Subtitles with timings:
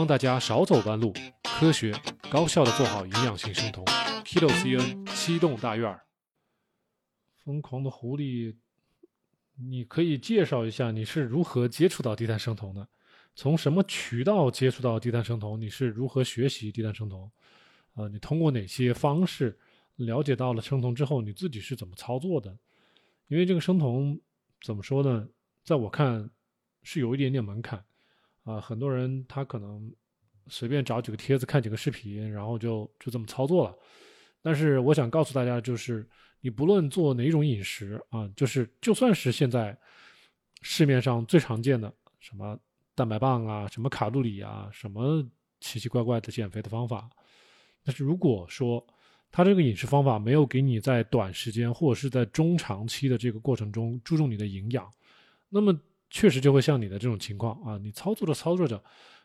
[0.00, 1.12] 帮大家少走弯路，
[1.42, 1.92] 科学
[2.30, 3.84] 高效的做好营养性生酮。
[4.24, 6.06] Kilo CN 七栋大院儿，
[7.44, 8.56] 疯狂的狐狸，
[9.58, 12.88] 你可以介绍一下你是如何接触到低碳生酮的？
[13.34, 15.60] 从什么渠道接触到低碳生酮？
[15.60, 17.30] 你是如何学习低碳生酮？
[17.92, 19.58] 呃，你通过哪些方式
[19.96, 22.58] 了解到了生酮之后，你自己是怎么操作的？
[23.26, 24.18] 因为这个生酮
[24.62, 25.28] 怎么说呢？
[25.62, 26.30] 在我看
[26.82, 27.84] 是有一点点门槛。
[28.44, 29.92] 啊，很多人他可能
[30.48, 33.76] 随便找几个帖子看几个视频，然后就就这么操作了。
[34.42, 36.08] 但是我想告诉大家，就是
[36.40, 39.78] 你不论做哪种饮食啊，就是就算是现在
[40.62, 42.58] 市面上最常见的什么
[42.94, 45.22] 蛋白棒啊、什么卡路里啊、什么
[45.60, 47.08] 奇奇怪怪的减肥的方法，
[47.84, 48.84] 但是如果说
[49.30, 54.90] 他这个饮食方法没有给你在短时间或者是在中长期的这个过程中注重你的营养，
[55.50, 55.78] 那么。
[56.10, 58.82] 确实就会像你的这种情况啊，你操作着操作着，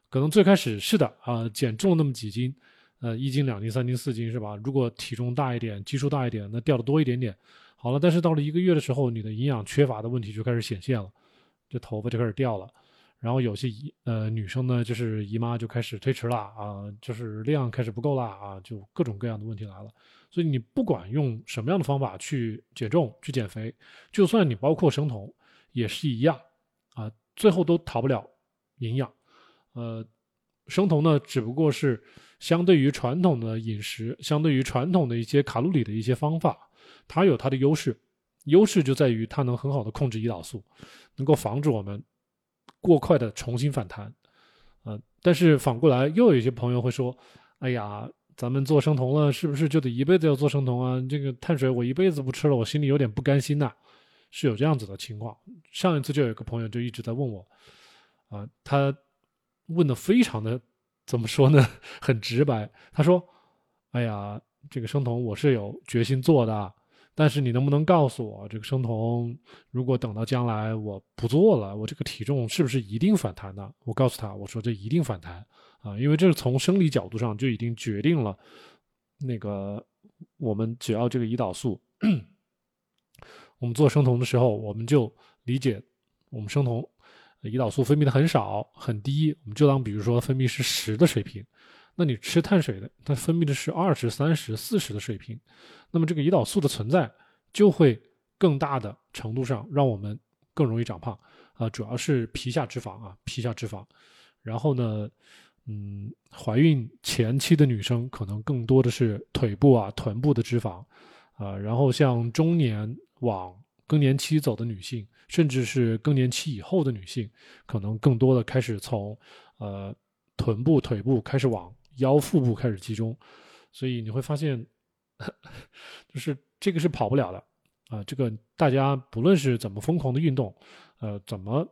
[0.09, 2.55] 可能最开始是的啊，减重那么几斤，
[3.02, 4.55] 呃，一斤、两斤、三斤、四斤是吧？
[4.63, 7.35] 如果体重大一点，基数大一点，那掉的多一点点，
[7.76, 7.99] 好了。
[7.99, 11.12] 但是到了一个月的时候，你的营养缺乏的问题就开始显现了，
[11.68, 12.68] 这头发就开始掉了，
[13.20, 19.90] 然后有些姨呃女生呢，就是姨妈就开始推迟了啊，就是量开始不够了啊，就各种各样的问题来了。
[20.29, 23.74] 所以你不管用什么样的方法去减重、去减肥，
[24.12, 25.34] 就算你包括生酮，
[25.71, 26.40] 也是一样。
[27.35, 28.25] 最后都逃不了
[28.77, 29.11] 营养。
[29.73, 30.05] 呃，
[30.67, 32.01] 生酮呢，只不过是
[32.39, 36.57] 相对于传统的饮食，相对于传统的一些卡路里的一些方法，
[37.07, 37.99] 它有它的优势。
[38.45, 40.63] 优势就在于它能很好的控制胰岛素，
[41.15, 42.01] 能够防止我们
[42.79, 44.13] 过快的重新反弹。
[44.83, 47.17] 呃，但是反过来又有一些朋友会说
[47.57, 51.03] ：“哎呀，咱们做生酮了，是不是就得一辈子要做生酮啊？
[51.09, 53.73] 这个碳水我一辈子不吃了，我心里有点不甘心呐。”
[54.37, 55.33] 是有这样子的情况，
[55.71, 57.47] 上一次就有一个朋友就一直在问我，
[58.27, 58.93] 啊，他
[59.67, 60.59] 问的非常的
[61.05, 61.65] 怎么说呢？
[62.01, 63.25] 很直白，他说
[63.95, 64.38] ：“哎呀，
[64.69, 66.73] 这个生酮我是有决心做的，
[67.13, 69.34] 但是你能不能告诉我，这个生酮
[69.72, 75.35] 如果等到将来我不做了，我这个体重是不是一定反弹呢？”我告诉他，我说这一定反弹
[75.79, 78.38] 啊，因为这是从生理角度上就已经决定了，
[79.18, 79.81] 那个
[80.35, 81.81] 我们只要这个胰岛素。
[83.60, 85.12] 我们做生酮的时候，我们就
[85.44, 85.82] 理解，
[86.30, 86.88] 我们生酮，
[87.42, 91.44] 胰岛素分泌的很少很低，我们就当比如说分泌是十的水平，
[91.96, 95.40] 那你吃碳水的，它分泌的是二十三十四十的水平，
[95.90, 97.10] 那么这个胰岛素的存在
[97.54, 97.98] 就会
[98.38, 100.20] 更大的程度上让我们
[100.54, 101.18] 更容易长胖。
[101.54, 103.86] 啊，主要是皮下脂肪啊，皮下脂肪，
[104.42, 105.10] 然后呢，
[105.68, 110.84] 嗯，怀孕前期的女生可能更多的是腿部啊、臀部的脂肪。
[111.36, 112.94] 啊，然后像中年。
[113.20, 113.56] 往
[113.88, 117.30] 更年期走的女性，甚至是更年期以后的女性，
[117.66, 119.18] 可能更多的开始从
[119.58, 119.96] 呃
[120.38, 123.18] 臀部、腿部开始往腰腹部开始集中，
[123.72, 124.66] 所以你会发现，
[126.09, 127.44] 就是这个是跑不了的
[127.90, 128.04] 啊！
[128.04, 130.54] 这个大家不论是怎么疯狂的运动，
[131.00, 131.66] 呃，怎么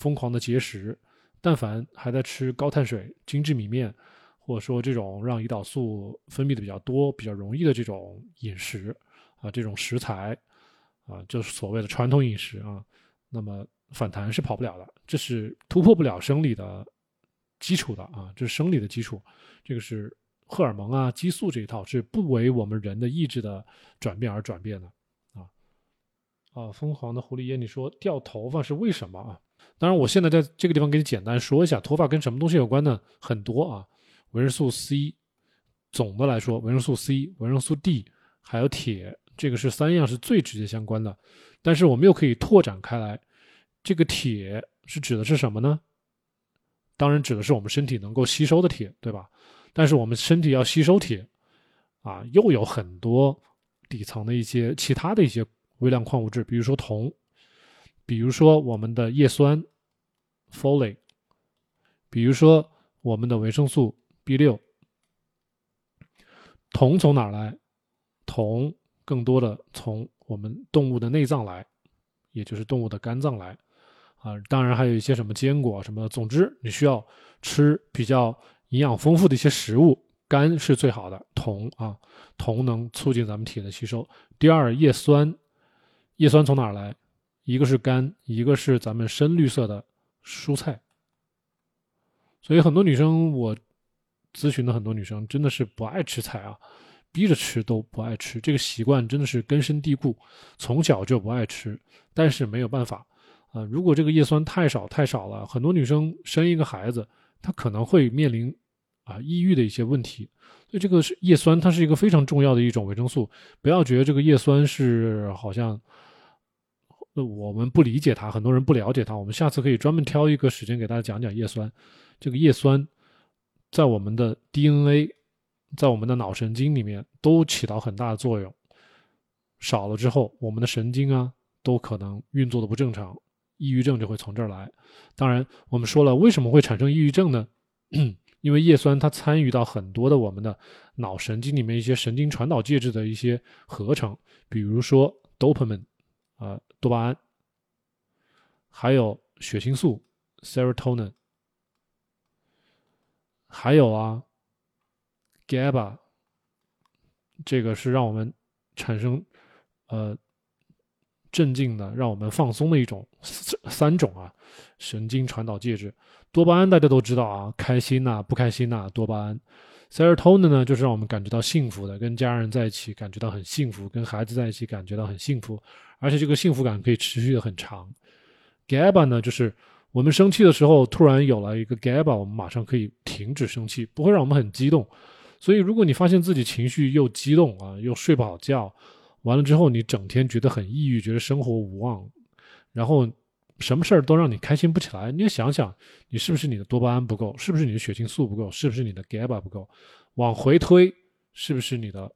[0.00, 0.98] 疯狂的节食，
[1.40, 3.94] 但凡还在吃高碳水、精致米面，
[4.38, 8.94] 或者说这种让胰岛素分泌的比较多、比较容易的这种饮食
[9.40, 10.36] 啊，这种食材。
[11.06, 12.84] 啊，就是所谓的传统饮食啊，
[13.28, 16.86] 那么反弹是跑不了的，这是突破不了生理的
[17.60, 19.22] 基础的啊，这是生理的基础，
[19.62, 20.14] 这个是
[20.46, 23.64] 荷尔蒙啊、激素这一套是不为我们人的意志的
[24.00, 24.86] 转变而转变的
[25.34, 25.46] 啊
[26.52, 26.72] 啊！
[26.72, 29.38] 疯狂的狐狸爷，你说掉头发是为什么啊？
[29.78, 33.00] 当然，我现在在这个地方给你简单说一下，脱发跟什么东西有关呢？
[33.20, 33.86] 很多啊，
[34.30, 35.14] 维生素 C，
[35.90, 38.06] 总的来说，维生素 C、维生素 D
[38.40, 39.18] 还有铁。
[39.36, 41.16] 这个是三样是最直接相关的，
[41.62, 43.20] 但是我们又可以拓展开来，
[43.82, 45.80] 这个铁是指的是什么呢？
[46.96, 49.28] 当然指的是我们身体能够吸收的铁，对吧？
[49.72, 51.26] 但是我们身体要吸收铁，
[52.02, 53.36] 啊，又有很多
[53.88, 55.44] 底层的一些其他的一些
[55.78, 57.12] 微量矿物质，比如说铜，
[58.06, 59.60] 比如说我们的叶酸
[60.52, 60.96] （folate），
[62.08, 64.60] 比如说我们的维生素 B 六。
[66.70, 67.56] 铜从哪来？
[68.26, 68.72] 铜。
[69.04, 71.64] 更多的从我们动物的内脏来，
[72.32, 73.56] 也就是动物的肝脏来，
[74.16, 77.06] 啊，当然还有一些什么坚果什么，总之你需要
[77.42, 78.36] 吃比较
[78.70, 81.26] 营养丰富的一些食物，肝是最好的。
[81.34, 81.96] 铜啊，
[82.38, 84.08] 铜能促进咱们铁的吸收。
[84.38, 85.34] 第二，叶酸，
[86.16, 86.94] 叶酸从哪来？
[87.44, 89.84] 一个是肝，一个是咱们深绿色的
[90.24, 90.80] 蔬菜。
[92.40, 93.54] 所以很多女生，我
[94.32, 96.58] 咨询的很多女生真的是不爱吃菜啊。
[97.14, 100.16] 逼着吃都不爱吃，这个习惯真的是根深蒂固，
[100.58, 101.78] 从小就不爱吃。
[102.12, 103.06] 但是没有办法，
[103.52, 107.06] 啊，如果这个叶酸太少太少了，很多女生生一个孩子，
[107.40, 108.52] 她可能会面临
[109.04, 110.28] 啊抑郁的一些问题。
[110.68, 113.30] 所以这个是叶酸，它是一个非常重要的一种维生素。
[113.62, 115.80] 不要觉得这个叶酸是好像
[117.14, 119.16] 我们不理解它，很多人不了解它。
[119.16, 121.70] 我们下次可以专门挑一个时间给大家讲讲叶酸。
[122.18, 122.84] 这个叶酸
[123.70, 125.14] 在我们的 DNA，
[125.76, 128.54] 在我们的脑神经里面都起到很大的作用。
[129.58, 131.32] 少了之后，我们的神经啊
[131.62, 133.16] 都可能运作的不正常，
[133.56, 134.70] 抑郁症就会从这儿来。
[135.16, 137.48] 当然，我们说了，为什么会产生抑郁症呢？
[138.42, 140.58] 因为叶酸它参与到很多的我们的
[140.96, 144.14] 脑神经里面一些神经传导介质的一些合成，
[144.50, 145.82] 比如说 dopamine
[146.36, 147.16] 啊多巴胺，
[148.68, 150.04] 还有血清素
[150.42, 151.10] serotonin，
[153.46, 154.22] 还有啊
[155.48, 155.96] GABA，
[157.44, 158.32] 这个是让我们
[158.76, 159.24] 产生
[159.88, 160.16] 呃
[161.32, 163.06] 镇静的、让我们放松的一种
[163.68, 164.32] 三种啊
[164.78, 165.92] 神经传导介质。
[166.32, 169.38] 多巴胺大家都知道啊，开心呐，不开心呐，多巴胺。
[169.90, 175.62] serotonin 呢，就是让我们感觉到幸福的，跟家人在一起感觉到很幸福，跟孩子在一起感觉到很幸福，
[176.00, 177.88] 而且这个幸福感可以持续的很长。
[178.66, 179.54] GABA 呢，就是
[179.92, 184.84] 我们生气的时候突然有了一个 GABA，我们马上可以停止生气，不会让我们很激动。
[185.44, 188.74] 所以如果你发现自己情绪又激动啊，又睡不好觉，
[189.22, 192.08] 完了之后你整天觉得很抑郁，觉得生活无望，
[192.72, 193.06] 然后。
[193.60, 195.72] 什么事儿都让你开心不起来，你就想想，
[196.08, 199.68] 你是不是你的多巴胺不够，是不是你的血清素不够，是不是你的 GABA 不够？
[200.14, 200.92] 往回推，
[201.32, 202.10] 是不是你的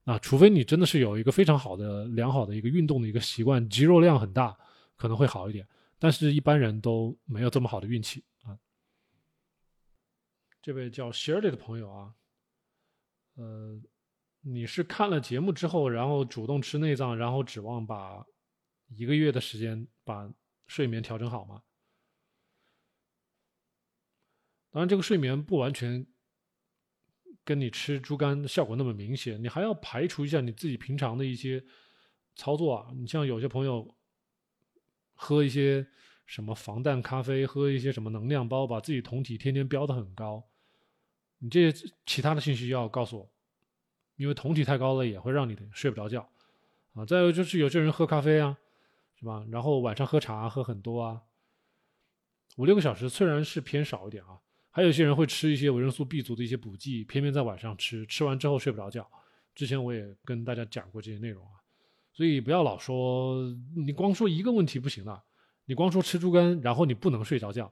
[0.05, 4.57] 啊，除非你真的是有一个非常好的良好的一个运动的一个习惯，肌肉量很大，
[4.95, 5.67] 可能会好一点。
[6.00, 8.57] 但是一般人都没有这么好的运气啊。
[10.62, 12.13] 这位叫 Shirley 的朋友啊，
[13.36, 13.79] 呃，
[14.50, 18.25] 你是看了节目之后，然后主动吃内脏，然后指望把
[18.88, 20.32] 一个月的时间把
[20.68, 21.62] 睡眠调整好吗？
[24.72, 26.08] 当然，这个睡眠不完全
[27.44, 31.62] 跟你吃猪肝效果那么明显，你还要排除一下你自己平常的一些
[32.36, 32.94] 操作啊。
[32.96, 33.98] 你像有些朋友
[35.13, 35.86] 喝一些
[36.25, 40.50] 什么防弹咖啡，喝一些什么能量包，把自己酮体天天标的很高。
[41.39, 43.30] 你这些其他的信息要告诉我，
[44.17, 46.27] 因为酮体太高了也会让你睡不着觉，
[46.93, 48.57] 啊，再有就是有些人喝咖啡啊，
[49.17, 49.45] 是吧？
[49.50, 51.21] 然后晚上喝茶喝很多啊，
[52.57, 54.38] 五六个小时虽然是偏少一点啊，
[54.71, 59.09] 还有些人会吃一些维生素 B 族的一些补剂，偏偏在晚上吃，吃完之后睡不着觉。
[59.55, 61.62] 之前我也跟大家讲过这些内容啊，
[62.13, 65.24] 所以不要老说你光说一个问题不行的，
[65.65, 67.71] 你光说吃猪肝，然后你不能睡着觉。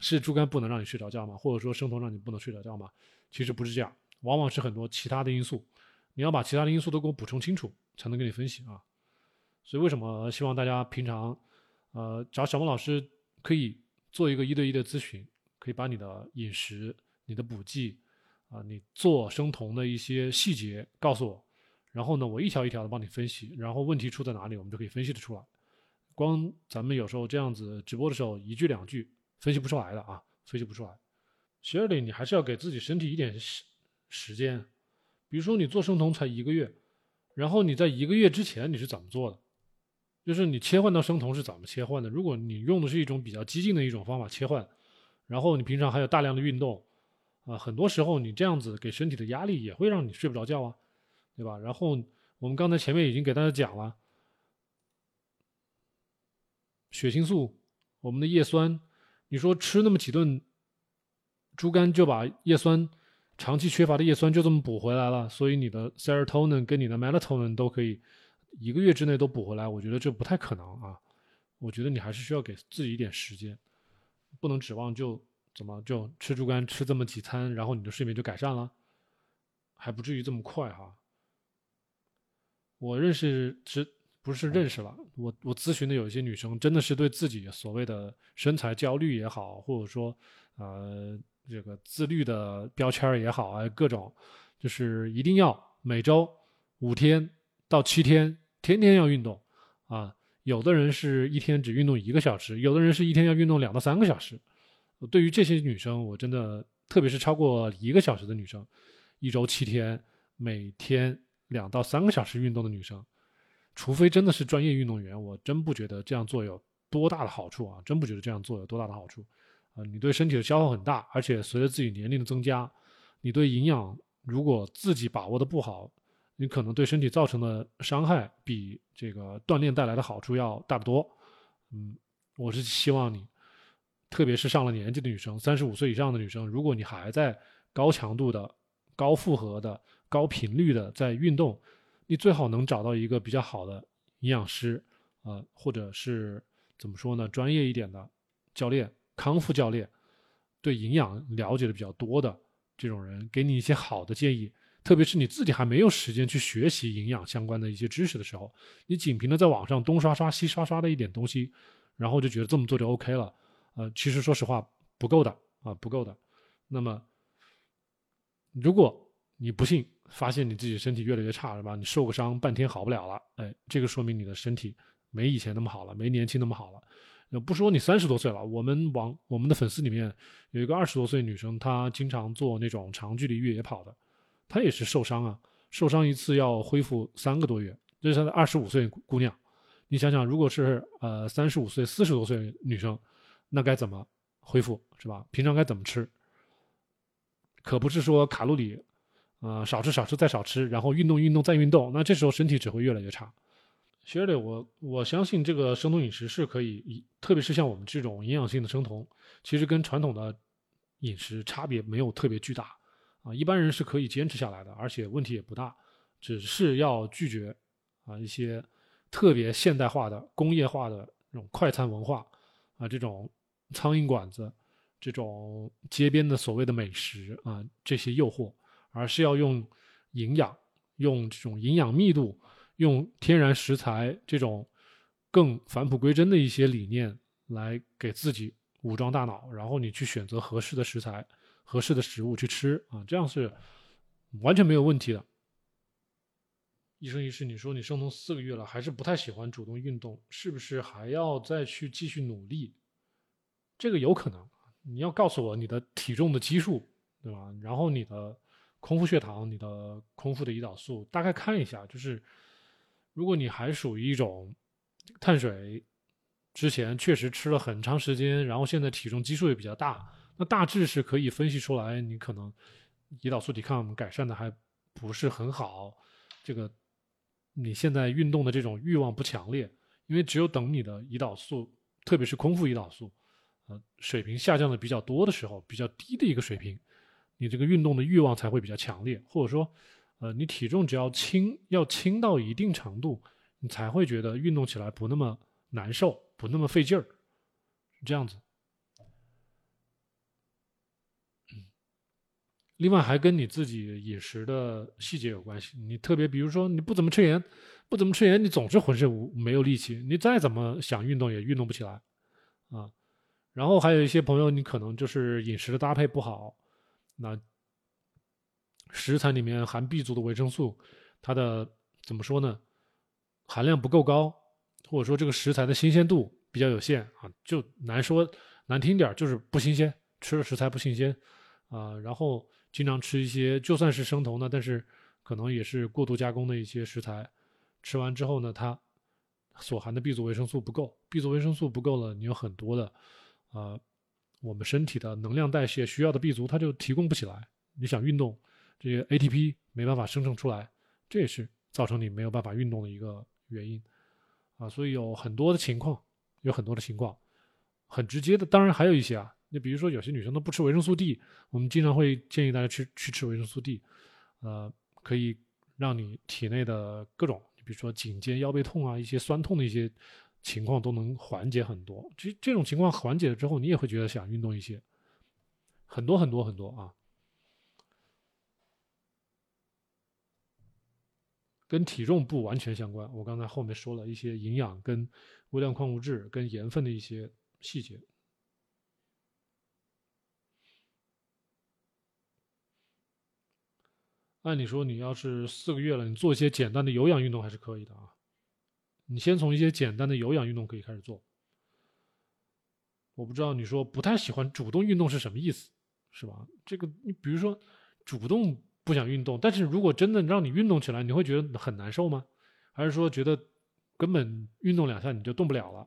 [0.00, 1.36] 是猪肝不能让你睡着觉吗？
[1.36, 2.88] 或者说生酮让你不能睡着觉吗？
[3.32, 5.66] 其实不是这样，往往是很多其他的因素。
[6.14, 8.80] 你要把其他的因素都给我补充清楚，才能给你分析啊。
[9.64, 11.38] 所以为什么希望大家平常，
[11.92, 13.06] 呃，找小孟老师
[13.42, 13.78] 可以
[14.10, 15.26] 做一个一对一的咨询，
[15.58, 16.96] 可以把你的饮食、
[17.26, 17.98] 你的补剂
[18.48, 21.44] 啊，你做生酮的一些细节告诉我，
[21.92, 25.42] 然后呢，我一条一条的帮你分析，然后问题出在哪里，我们就可以分析得出来。
[26.14, 29.12] 光咱们有时候这样子直播的时候，一句两句。
[29.40, 30.90] 分析不出来的啊，分析不出来。
[31.62, 33.38] 十二点，你还是要给自己身体一点
[34.08, 34.64] 时间。
[35.28, 36.74] 比如说，你做生酮才一个月，
[37.34, 39.38] 然后你在一个月之前你是怎么做的？
[40.24, 42.10] 就是你切换到生酮是怎么切换的？
[42.10, 44.68] 如果你用的是一种比较激进的一种方法切换，
[45.26, 46.84] 然后你平常还有大量的运动
[47.44, 50.74] 啊，很多时候你这样子给身体的压力也会让你睡不着觉啊，
[51.36, 51.58] 对吧？
[51.58, 51.98] 然后
[52.38, 53.96] 我们刚才前面已经给大家讲了，
[56.90, 57.58] 血清素，
[58.00, 58.80] 我们的叶酸。
[59.28, 60.40] 你说吃那么几顿
[61.56, 62.88] 猪肝就把叶酸
[63.38, 67.98] 长期缺乏的叶酸就这么补回来了，所以你的 serotonin 跟你的 melatonin 都可以
[68.60, 70.98] 一个月之内都补回来，我觉得这不太可能啊。
[71.58, 73.58] 我觉得你还是需要给自己一点时间，
[74.38, 78.70] 不能指望就怎么就吃猪肝吃这么几餐，然后你的睡眠就改善了，
[79.76, 80.94] 还不至于这么快哈。
[82.78, 83.86] 我认识只。
[84.20, 90.14] 不是认识了，我我咨询的有一些女生，真的是对自己所谓的身材焦虑也好，或者说
[90.56, 91.18] 呃
[91.48, 94.12] 这个自律的标签也好啊，各种
[94.58, 96.28] 就是一定要每周
[96.78, 97.30] 五天
[97.68, 99.40] 到七天，天天要运动
[99.86, 100.14] 啊。
[100.44, 104.40] 有的人是一天只运动一个小时，有的人是一天要运动两到三个小时。
[105.10, 108.66] 对于这些女生，我真的，特别是超过一个小时的女生，
[109.18, 110.02] 一周七天，
[110.36, 113.04] 每天两到三个小时运动的女生，
[113.74, 117.82] 除非真的是专业运动员，我真不觉得这样做有多大的好处啊！
[117.84, 119.24] 真不觉得这样做有多大的好处
[119.78, 119.86] 啊！
[119.86, 122.70] 你对身体的消耗很大，而且随着自己年龄的增加，
[123.20, 125.90] 你对营养如果自己把握的不好。
[126.40, 131.04] 你可能对身体造成的伤害比这个锻炼带来的好处要大得多。
[131.72, 131.96] 嗯，
[132.36, 133.26] 我是希望你，
[134.08, 137.36] 特别是上了年纪的女生，三十五岁以上的女生，如果你还在
[137.72, 138.48] 高强度的、
[138.94, 141.60] 高负荷的、高频率的在运动，
[142.06, 143.84] 你最好能找到一个比较好的
[144.20, 144.80] 营养师，
[145.22, 146.40] 呃，或者是
[146.78, 148.08] 怎么说呢，专业一点的
[148.54, 149.86] 教练、康复教练，
[150.62, 152.40] 对营养了解的比较多的
[152.76, 154.50] 这种人，给你一些好的建议。
[154.84, 158.50] 特别是你自己还没有时间去学习营养相关的一些知识的时候，
[158.86, 161.52] 你仅凭着在网上东刷刷西刷刷的一点东西，
[161.96, 163.34] 然后就觉得这么做就 OK 了，
[163.74, 165.30] 呃，其实说实话不够的
[165.62, 166.16] 啊，不够的。
[166.68, 167.02] 那么，
[168.52, 171.76] 如果你不幸发现你自己身体越来越差，是吧？
[171.76, 174.74] 你受个伤半天好不了了，哎，这个说明你的身体
[175.10, 176.80] 没以前那么好了，没年轻那么好了。
[177.44, 180.10] 不说你三十多岁了，我们网我们的粉丝里面
[180.52, 183.94] 有一个二十多岁女生，她经常做那种长距离越野跑的。
[184.48, 187.76] 她也是受伤啊，受伤一次要恢复三个多月。
[188.00, 189.34] 这是她的二十五岁姑娘，
[189.88, 192.98] 你想想，如果是呃三十五岁、四十多岁女生，
[193.50, 194.06] 那该怎么
[194.40, 195.26] 恢复是吧？
[195.30, 196.08] 平常该怎么吃？
[197.62, 198.82] 可不是说卡路里，
[199.40, 203.30] 啊少吃少吃再少吃，然后运动运动再运动，那这时候身体只会越来越差。
[204.08, 209.06] S h i r l y 我我相信这个生酮饮食是可以，特别是像我们这种营养性的生酮，
[209.44, 210.34] 其实跟传统的
[211.00, 212.74] 饮食差别没有特别巨大。
[213.22, 215.76] 啊，一般人是可以坚持下来的，而且问题也不大，
[216.22, 217.54] 只是要拒绝
[218.06, 218.64] 啊一些
[219.10, 222.26] 特别现代化的、工业化的这种快餐文化
[222.78, 223.30] 啊，这种
[223.74, 224.50] 苍蝇馆子、
[224.98, 228.50] 这种街边的所谓的美食啊这些诱惑，
[228.90, 229.62] 而是要用
[230.12, 230.56] 营养、
[230.96, 232.40] 用这种营养密度、
[232.78, 234.68] 用天然食材这种
[235.30, 241.24] 更返璞归真的一些理念来给自己武装大脑，然后你去选择合适的食材。
[241.70, 243.52] 合适的食物去吃啊，这样是
[244.40, 245.22] 完全没有问题的。
[246.98, 252.74] 医生医师，你说你生酮四个月了，还是不太喜欢主动运动，是不是还要再去继续努力？
[253.76, 254.48] 这个有可能，
[254.80, 256.88] 你要告诉我你的体重的基数，
[257.22, 257.54] 对吧？
[257.60, 258.34] 然后你的
[258.80, 261.84] 空腹血糖、你的空腹的胰岛素，大概看一下。
[261.84, 262.22] 就是
[263.18, 264.54] 如果你还属于一种
[265.18, 265.84] 碳水，
[266.54, 270.08] 之前确实吃了很长时间，然后现在体重基数也比较大。
[270.36, 272.52] 那大致是可以分析出来，你可能
[273.20, 274.48] 胰岛素抵抗改善的还
[274.94, 275.92] 不是很好，
[276.44, 276.72] 这个
[277.54, 279.68] 你现在运动的这种欲望不强烈，
[280.06, 283.12] 因为只有等你的胰岛素，特别是空腹胰岛素，
[283.66, 286.78] 呃，水平下降的比较多的时候，比较低的一个水平，
[287.36, 289.68] 你这个运动的欲望才会比较强烈，或者说，
[290.18, 293.22] 呃，你体重只要轻，要轻到一定程度，
[293.60, 295.38] 你才会觉得运动起来不那么
[295.70, 297.02] 难受，不那么费劲儿，
[297.92, 298.36] 是这样子。
[302.78, 305.76] 另外还跟你自己饮食的细节有关系。
[305.78, 307.42] 你特别，比如说你不怎么吃盐，
[307.88, 312.00] 不怎么吃盐，你总是浑身无没有力气，你再怎么想运动也运动不起来，
[312.70, 312.88] 啊。
[313.52, 316.56] 然后还有一些朋友，你可能就是饮食的搭配不好，
[317.16, 317.36] 那
[318.90, 320.78] 食材里面含 B 族的维生素，
[321.22, 321.68] 它的
[322.02, 322.58] 怎么说呢？
[323.46, 324.34] 含量不够高，
[324.88, 328.28] 或者说这个食材的新鲜度比较有限啊，就难说
[328.66, 331.16] 难听点就是不新鲜，吃的食材不新鲜
[331.68, 332.46] 啊，然后。
[332.70, 334.86] 经常吃一些就算是生酮的，但是
[335.22, 337.28] 可能也是过度加工的一些食材，
[337.82, 338.78] 吃完之后呢，它
[339.58, 342.92] 所含的 B 族维生素不够，B 族维生素不够了，你有很多的，
[343.52, 343.80] 呃，
[344.40, 347.48] 我们身体的能量代谢需要的 B 族它就提供不起来。
[347.72, 348.38] 你想运动，
[348.78, 350.70] 这些 ATP 没办法生成出来，
[351.08, 353.82] 这也是造成你没有办法运动的一个原因
[354.56, 354.68] 啊。
[354.68, 356.00] 所以有很多的情况，
[356.42, 357.16] 有很多的情况，
[357.86, 359.34] 很直接的，当然还有一些啊。
[359.50, 363.82] 你比如说，有些女生都不吃维生素 D，我们经常会建议大家去去吃维生素 D，
[364.40, 364.70] 呃，
[365.02, 365.38] 可以
[365.78, 369.90] 让你体内的各种，比如说颈肩腰背痛啊，一些酸痛的一些
[370.42, 372.06] 情况都能缓解很多。
[372.14, 374.78] 这这种情况缓解了之后，你也会觉得想运动一些，
[375.86, 376.92] 很多很多很多啊，
[381.68, 383.08] 跟体重不完全相关。
[383.14, 385.08] 我刚才后面说了一些营养跟
[385.50, 388.00] 微量矿物质跟盐分的一些细节。
[394.42, 398.14] 按理说你要是四个月了，你做一些简单的有氧运动还是可以的啊。
[399.04, 401.22] 你先从一些简单的有氧运动可以开始做。
[403.14, 405.70] 我不知道你说不太喜欢主动运动是什么意思，
[406.12, 406.46] 是吧？
[406.64, 407.60] 这个你比如说
[408.04, 412.24] 主动不想运动，但是如果真的让你运动起来，你会觉得很难受吗？
[412.72, 413.38] 还是说觉得
[413.98, 415.86] 根本运动两下你就动不了了？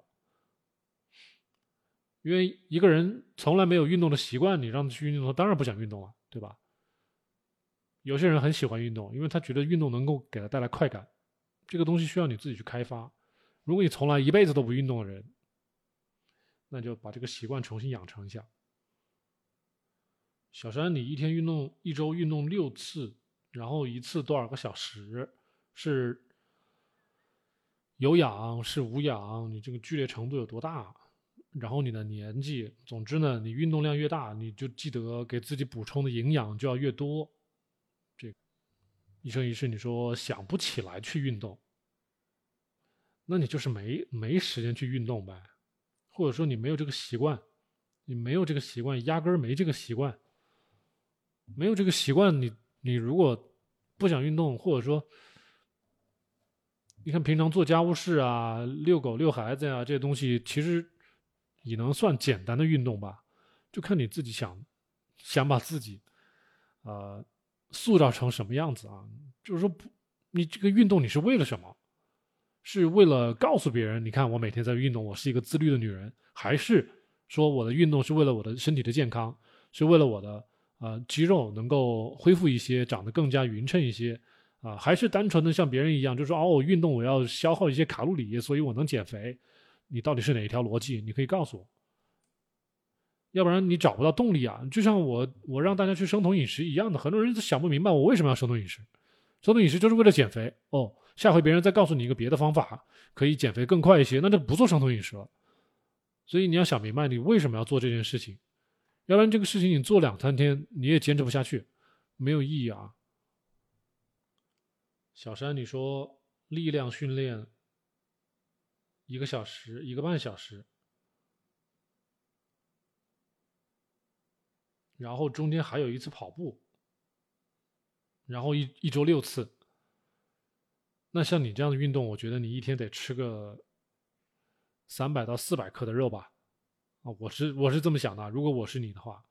[2.21, 6.55] 因为一个人从来没有运动的习惯，你让他去运动，他当然不想运动了，对吧？
[8.03, 11.07] 有些人很喜欢运动，因为他觉得运动能够给他带来快感，
[11.67, 13.11] 这个东西需要你自己去开发。
[13.63, 15.25] 如果你从来一辈子都不运动的人，
[16.69, 18.47] 那就把这个习惯重新养成一下。
[20.51, 23.15] 小山，你一天运动一周运动六次，
[23.51, 25.29] 然后一次多少个小时？
[25.73, 26.21] 是
[27.97, 29.51] 有氧是无氧？
[29.51, 30.93] 你这个剧烈程度有多大？
[31.51, 37.29] 然后你的年纪，总之呢，你运动量越大，你就记得给自己补充的营养就要越多。
[38.17, 38.35] 这个
[39.21, 41.59] 一生一世，你说想不起来去运动，
[43.25, 45.41] 那你就是没没时间去运动呗，
[46.09, 47.41] 或者说你没有这个习惯，
[48.05, 50.17] 你没有这个习惯，压根儿没这个习惯，
[51.55, 53.51] 没有这个习惯，你你如果
[53.97, 55.03] 不想运动，或者说，
[57.03, 60.87] 你看平常做家务事啊、遛狗、遛孩子呀这些东西，其实。
[61.63, 63.23] 也能算简单的运动吧，
[63.71, 64.59] 就看你自己想
[65.19, 66.01] 想把自己，
[66.81, 67.23] 呃，
[67.69, 69.07] 塑造成什么样子啊？
[69.43, 69.87] 就是说，不，
[70.31, 71.77] 你这个运动你是为了什么？
[72.63, 76.89] 是为了告诉别人，你看我每天在运动，我是一个自律的女人，还是
[77.27, 79.37] 说我的运动是为了我的身体的健康，
[79.71, 80.43] 是为了我的
[80.81, 84.19] 呃肌肉能够恢复一些，长得更加匀称一些
[84.59, 84.75] 啊？
[84.75, 89.37] 还是单纯的像别人一样，就是说哦，我运动我要消耗一些卡路里，所以我能减肥？
[89.87, 90.99] 你到底是哪一条逻辑？
[91.01, 91.67] 你可以告诉我，
[93.31, 94.61] 要不然你找不到动力啊！
[94.71, 98.81] 就像我我让大家去生酮饮食一样的，很多人都想不明白我为什么要生酮饮食。
[99.41, 100.93] 生酮饮食就是为了减肥哦。
[101.17, 105.29] 下回别人再告诉你一个别的方法可以减肥更快一些，那就不做生酮饮食了。
[106.25, 108.37] 所以你要想明白你为什么要做这件事情，
[109.11, 111.67] 要不然这个事情你做两三天你也坚持不下去，
[112.15, 112.95] 没有意义啊。
[115.13, 117.45] 小山，你说力量训练。
[119.07, 120.65] 一个小时，一个半小时，
[124.95, 126.63] 然后中间还有一次跑步，
[128.25, 129.57] 然后一一周六次。
[131.09, 133.65] 那像你这样的运动，我觉得你一天得吃个
[134.87, 136.31] 三百到四百克的肉吧？
[137.01, 138.29] 啊，我是我是这么想的。
[138.29, 139.25] 如果我是你的话，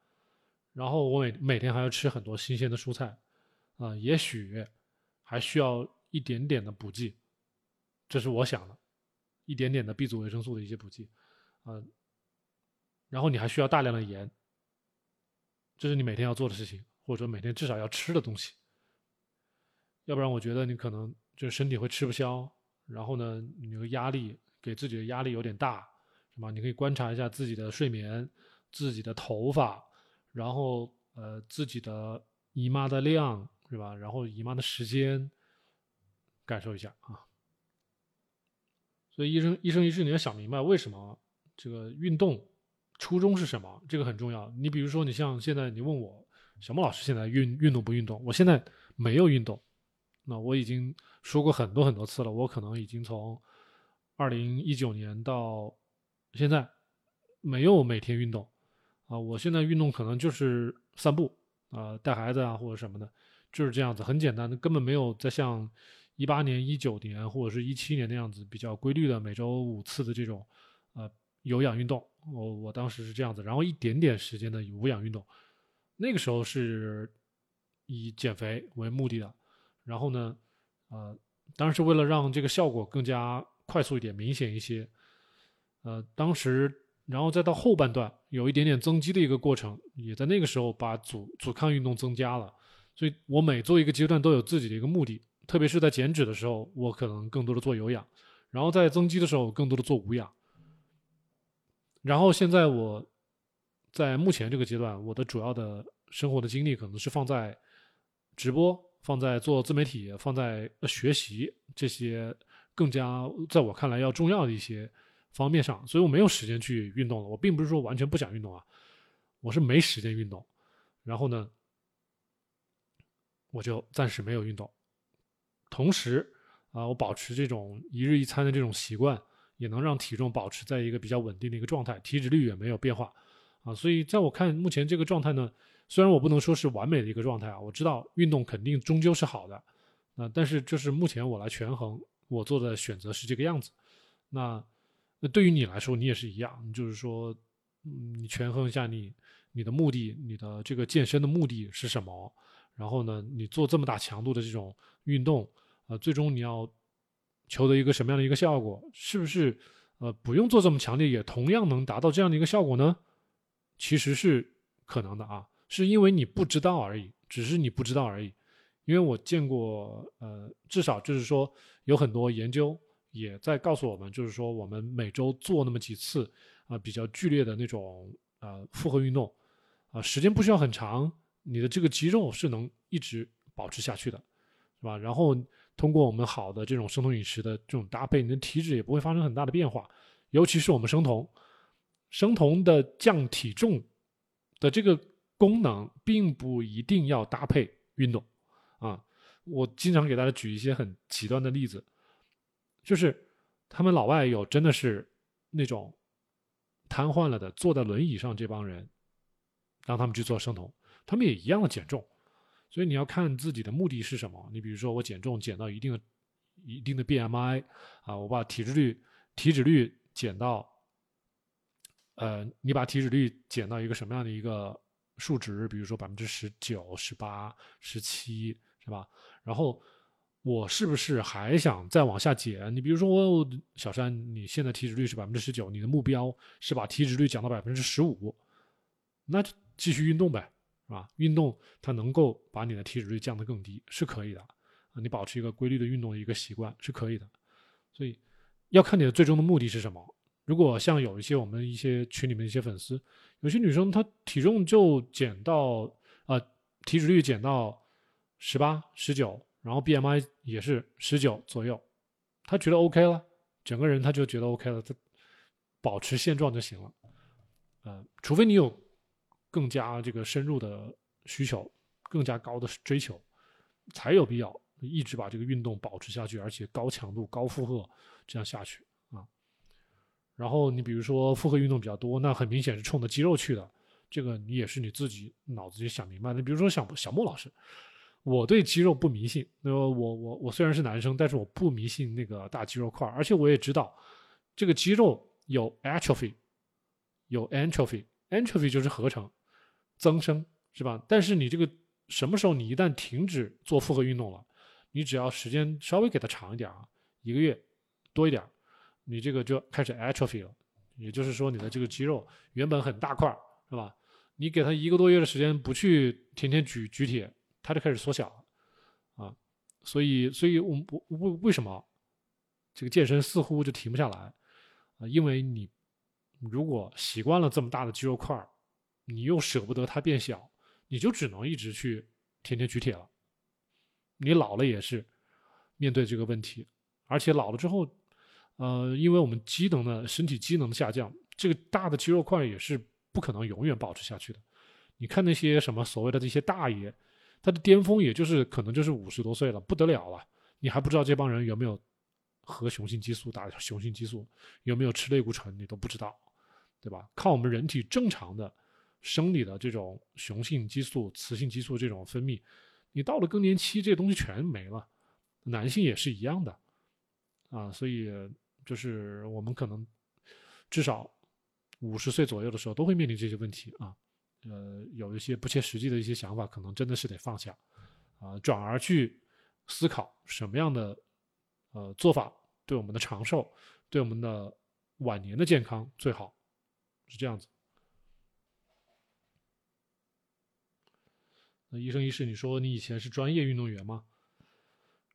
[0.72, 3.18] 然后我每每天还要吃很多新鲜的蔬菜，
[3.76, 4.66] 啊，也许
[5.22, 7.18] 还需要一点点的补剂，
[8.08, 8.76] 这是我想的。
[9.46, 11.10] 一点点的 B 族维生素的一些补剂，
[11.64, 11.82] 啊，
[13.08, 14.30] 然后你还需要大量的盐，
[15.76, 18.52] 这是你每天要做的事情，或者每天至少要吃的东西，
[20.04, 22.48] 要不然我觉得你可能就身体会吃不消，
[22.86, 25.88] 然后呢，你的压力给自己的压力有点大，
[26.40, 26.50] 是吧？
[26.50, 28.26] 你可以观察一下自己的睡眠、
[28.72, 29.84] 自己的头发，
[30.32, 32.24] 然后呃自己的
[32.54, 33.94] 姨妈的量，是吧？
[33.94, 35.30] 然后姨妈的时间，
[36.46, 37.20] 感受一下啊。
[39.10, 41.20] 所以，一生一生一世，你要想明白为什么
[41.58, 42.42] 这个运动
[42.98, 44.50] 初衷是什么，这个很重要。
[44.56, 46.26] 你比如说，你像现在你问我，
[46.58, 48.24] 小莫老师现在运运动不运动？
[48.24, 48.64] 我现在
[48.96, 49.62] 没有运动。
[50.24, 53.38] 那我已经说过很多很多次了，我可能已经从
[54.16, 55.74] 二零一九年到
[56.34, 56.68] 现在
[57.40, 58.48] 没有每天运动
[59.06, 59.18] 啊。
[59.18, 61.38] 我现在运动可能就是散步
[61.70, 63.10] 啊，带孩子啊或者什么的，
[63.52, 65.70] 就是这样子，很简单的，根本没有在像。
[66.16, 70.46] 一八年、一九年或者是一七年那样子比较规律的每周五次的这种，
[70.92, 71.10] 呃，
[71.44, 75.26] 有氧运动，我我当时是这样子，然后一点点时间的无氧运动，
[75.96, 77.10] 那个时候是
[77.86, 79.32] 以减肥为目的的，
[79.82, 80.36] 然后呢，
[80.90, 81.18] 呃，
[81.56, 84.86] 当然是为了让这个效果更加快速一点、明显一些，
[85.82, 86.72] 呃，当时
[87.06, 92.52] 然后再到后半段有一点点增肌的一个过程，也在那个时候把阻阻抗运动增加了，
[92.94, 95.20] 所以我每做一个阶段都有自己的一个目的。
[95.46, 98.04] 特别是在减脂的时候，我可能更多的做有氧；
[98.50, 100.30] 然后在增肌的时候，更多的做无氧。
[102.02, 103.04] 然后现在我
[103.92, 107.58] 在目前这个阶段，我的主要的生活的精力可能是放在
[108.36, 112.32] 直播、放在做自媒体、放在学习这些
[112.74, 114.88] 更加在我看来要重要的一些
[115.32, 117.28] 方面上，所以我没有时间去运动了。
[117.28, 118.62] 我并不是说完全不想运动啊，
[119.40, 120.44] 我是没时间运动。
[121.02, 121.50] 然后呢，
[123.50, 124.70] 我就暂时没有运动。
[125.70, 126.30] 同时，
[126.72, 129.20] 啊，我保持这种一日一餐的这种习惯，
[129.56, 133.12] 也能让体重保持在一个比较稳定的一个状态，体脂率也没有变化，
[133.62, 135.50] 啊，所以在我看目前这个状态呢，
[135.88, 139.62] 虽然我不能说是完美的一个状态啊，我知道运动肯定终究是好的，
[140.14, 143.70] 那但是就是目前我来权衡，我做的选择是这个样子。
[144.28, 144.62] 那
[145.20, 147.32] 那对于你来说，你也是一样，就是说，
[147.84, 149.14] 嗯，你权衡一下你
[149.52, 152.32] 你的目的，你的这个健身的目的是什么？
[152.76, 155.48] 然后呢，你做这么大强度的这种运动，
[155.86, 156.66] 呃，最终你要
[157.48, 158.82] 求得一个什么样的一个效果？
[158.92, 159.58] 是不是
[159.98, 162.96] 呃不用做这么强烈，也同样能达到这样的一个效果呢？
[163.76, 164.54] 其实是
[164.86, 168.32] 可能的啊，是因为你不知道而已，只是你不知道而已。
[168.86, 171.52] 因为我见过，呃，至少就是说
[171.84, 172.78] 有很多研究
[173.10, 176.30] 也在告诉我们，就是说我们每周做那么几次
[176.66, 179.32] 啊比较剧烈的那种呃复合运动
[179.90, 181.10] 啊，时间不需要很长。
[181.42, 184.18] 你的这个肌肉是能一直保持下去的，
[184.80, 184.96] 是吧？
[184.98, 185.34] 然后
[185.76, 189.88] 通过我们好的这种生酮饮食的这种搭配，你的体脂也不会发生很大的变化。
[190.30, 191.26] 尤其是我们生酮，
[192.10, 193.82] 生酮的降体重
[194.60, 194.98] 的这个
[195.36, 198.22] 功能，并不一定要搭配运动
[198.78, 199.02] 啊。
[199.44, 201.82] 我经常给大家举一些很极端的例子，
[202.90, 203.24] 就是
[203.68, 205.08] 他们老外有真的是
[205.50, 205.96] 那种
[206.88, 208.90] 瘫痪了的，坐在轮椅上这帮人，
[209.86, 210.74] 让他们去做生酮。
[211.06, 212.04] 他们也一样的减重，
[212.68, 214.50] 所以你要看自己的目的是什么。
[214.52, 216.00] 你比如说，我减重减到一定的、
[216.64, 217.64] 一定的 BMI
[218.02, 219.00] 啊，我把体脂率、
[219.36, 220.68] 体脂率减到，
[222.16, 224.76] 呃，你把体脂率减到一个什么样的一个
[225.18, 225.68] 数值？
[225.68, 229.06] 比如说百分之十九、十八、十七，是吧？
[229.44, 229.80] 然后
[230.42, 232.74] 我是不是还想再往下减？
[232.74, 238.34] 你比如说，我小山，你现在体脂率是百分之十九，你的目标是把体脂率降到百分之十五，
[239.26, 240.50] 那就继续运动呗。
[240.86, 244.44] 啊，运动它能够把你的体脂率降得更低，是可以的。
[245.00, 247.24] 你保持一个规律的运动的一个习惯是可以的。
[247.92, 248.18] 所以
[248.70, 250.04] 要看你的最终的目的是什么。
[250.44, 253.00] 如果像有一些我们一些群里面一些粉丝，
[253.38, 255.88] 有些女生她体重就减到
[256.26, 256.40] 啊，
[256.86, 257.80] 体脂率减到
[258.38, 261.80] 十八、十九，然后 BMI 也是十九左右，
[262.44, 263.24] 他觉得 OK 了，
[263.64, 264.94] 整个人他就觉得 OK 了，他
[265.80, 266.92] 保持现状就行了。
[267.82, 268.78] 呃，除非你有。
[269.52, 271.68] 更加这个深入的需求，
[272.04, 273.20] 更加高的追求，
[273.92, 277.84] 才有必要一直把这个运动保持下去，而且高强度、高负荷
[278.28, 279.26] 这样下去啊。
[280.36, 283.68] 然后你比如说负荷运动比较多，那很明显是冲着肌肉去的，
[284.08, 286.40] 这个你也是你自己脑子里想明白的。
[286.40, 287.52] 比如说小小莫老师，
[288.22, 293.94] 我对肌肉不迷信，那么我我我虽然是男生，但是我不迷信那个大肌肉块，而且我也知道
[294.54, 296.34] 这个肌肉有 atrophy，
[297.28, 299.30] 有 atrophy，atrophy 就是合成。
[299.96, 301.04] 增生是吧？
[301.06, 301.70] 但是你这个
[302.08, 304.42] 什么时候你一旦停止做复合运动了，
[304.92, 306.88] 你只要时间稍微给它长一点啊，
[307.20, 307.62] 一个月
[308.14, 308.42] 多一点，
[309.04, 310.50] 你这个就开始 atrophy 了。
[310.96, 313.28] 也就是说，你的这个肌肉原本很大块
[313.68, 313.94] 是吧？
[314.36, 317.30] 你给它一个多月的时间不去天天举举铁，
[317.62, 319.34] 它就开始缩小了啊。
[319.84, 321.88] 所以，所以我我为为什么
[322.74, 324.18] 这个健身似乎就停不下来
[324.98, 325.08] 啊？
[325.08, 325.70] 因为你
[326.40, 328.46] 如果习惯了这么大的肌肉块。
[329.06, 330.48] 你又舍不得它变小，
[330.86, 332.08] 你就只能一直去
[332.44, 333.10] 天天举铁了。
[334.18, 335.04] 你老了也是
[335.78, 336.68] 面对这个问题，
[337.06, 337.84] 而且老了之后，
[338.54, 342.78] 呃，因为我们机能的身体机能下降，这个大的肌肉块也是
[343.10, 344.40] 不可能永远保持下去的。
[344.98, 346.94] 你看那些什么所谓的这些大爷，
[347.42, 350.26] 他的巅峰也就是可能就是五十多岁了，不得了了。
[350.58, 351.80] 你还不知道这帮人有没有
[352.42, 354.26] 喝雄性激素打雄性激素，
[354.64, 356.18] 有没有吃类固醇，你都不知道，
[356.80, 357.08] 对吧？
[357.14, 358.52] 靠我们人体正常的。
[359.02, 362.38] 生理的这种雄性激素、雌性激素这种分泌，
[362.92, 364.86] 你到了更年期，这些东西全没了。
[365.44, 366.58] 男性也是一样的，
[367.48, 368.10] 啊，所以
[368.62, 369.86] 就是我们可能
[370.68, 371.10] 至少
[371.78, 373.96] 五十岁左右的时候都会面临这些问题啊。
[374.48, 377.56] 呃，有一些不切实际的一些想法，可能真的是得放下
[378.18, 379.20] 啊，转而去
[379.66, 380.98] 思考什么样的
[381.72, 382.32] 呃做法
[382.64, 383.52] 对我们的长寿、
[383.88, 384.56] 对我们的
[384.98, 386.34] 晚年的健康最好，
[387.06, 387.46] 是这样子。
[391.68, 394.04] 那一生一世，你说你以前是专业运动员吗？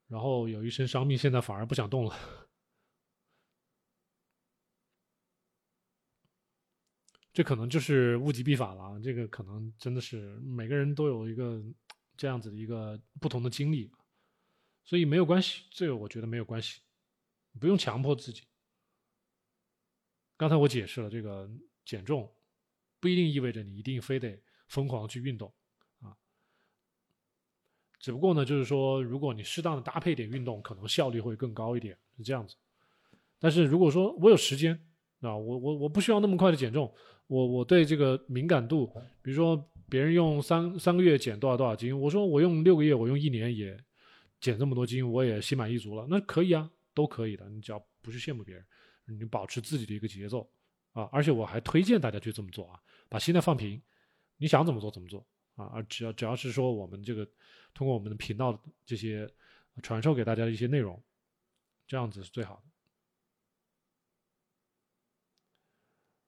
[0.08, 2.45] 然后有一身伤病，现在反而不想动了，
[7.36, 8.98] 这可能就是物极必反了。
[9.02, 11.62] 这个可能真的是每个人都有一个
[12.16, 13.92] 这样子的一个不同的经历，
[14.86, 16.80] 所以没有关系，这个我觉得没有关系，
[17.60, 18.44] 不用强迫自己。
[20.38, 21.50] 刚才我解释了，这个
[21.84, 22.34] 减重
[23.02, 25.54] 不一定意味着你一定非得疯狂去运动
[26.00, 26.16] 啊。
[28.00, 32.56] 只不过呢，就是说，如果你适当的搭配点运动，可能效率会更高一点，是这样子。
[33.40, 34.74] 但是如果说我有时间
[35.20, 36.94] 啊，我我我不需要那么快的减重，
[37.28, 38.86] 我我对这个敏感度，
[39.22, 43.78] 比如说别人用三三个月减多少多少斤，我说我用六个月，我用一年也
[44.40, 47.50] 减这么多斤，我也心满意足了，那可以啊，都可以的。
[47.50, 48.66] 你只要不是羡慕别人，
[49.06, 50.48] 你保持自己的一个节奏
[50.92, 53.82] 啊，而且我还推荐大家去这么做啊，把心态放平，
[54.38, 57.28] 你想怎么做怎么做啊，而只要只要是说我们这个
[57.74, 59.28] 通过我们的频道这些
[59.82, 61.02] 传授给大家的一些内容，
[61.88, 62.75] 这样子是最好的。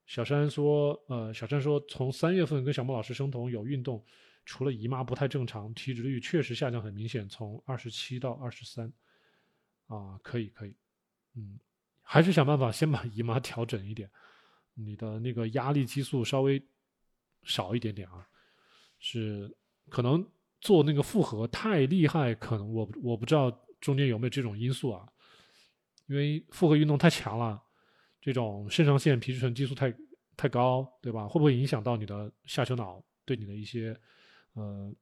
[0.08, 4.02] 小山说：“呃，小山说，从三月份跟小莫老师生酮有运动，
[4.46, 8.91] 除了姨妈不太正常，体脂率确实下降很明显，从二十七到二十三，
[9.88, 10.74] 啊，可以可以，
[11.36, 11.60] 嗯，
[12.02, 14.10] 还是想办法先把姨妈调整一点，
[14.76, 16.65] 你的那个压力激素稍微
[17.43, 18.26] 少一点点啊，
[19.00, 19.54] 是
[19.89, 20.26] 可能
[20.62, 25.06] 做那个复合太厉害，可能我我不知道中间有没有这种因素啊，
[26.06, 27.62] 因为复合运动太强了。”
[28.34, 29.94] 这种肾上腺皮质醇激素太
[30.36, 31.30] 太高，对吧？
[31.30, 33.98] 会不会影响到你的下丘脑，对你的一些
[34.52, 34.94] 呃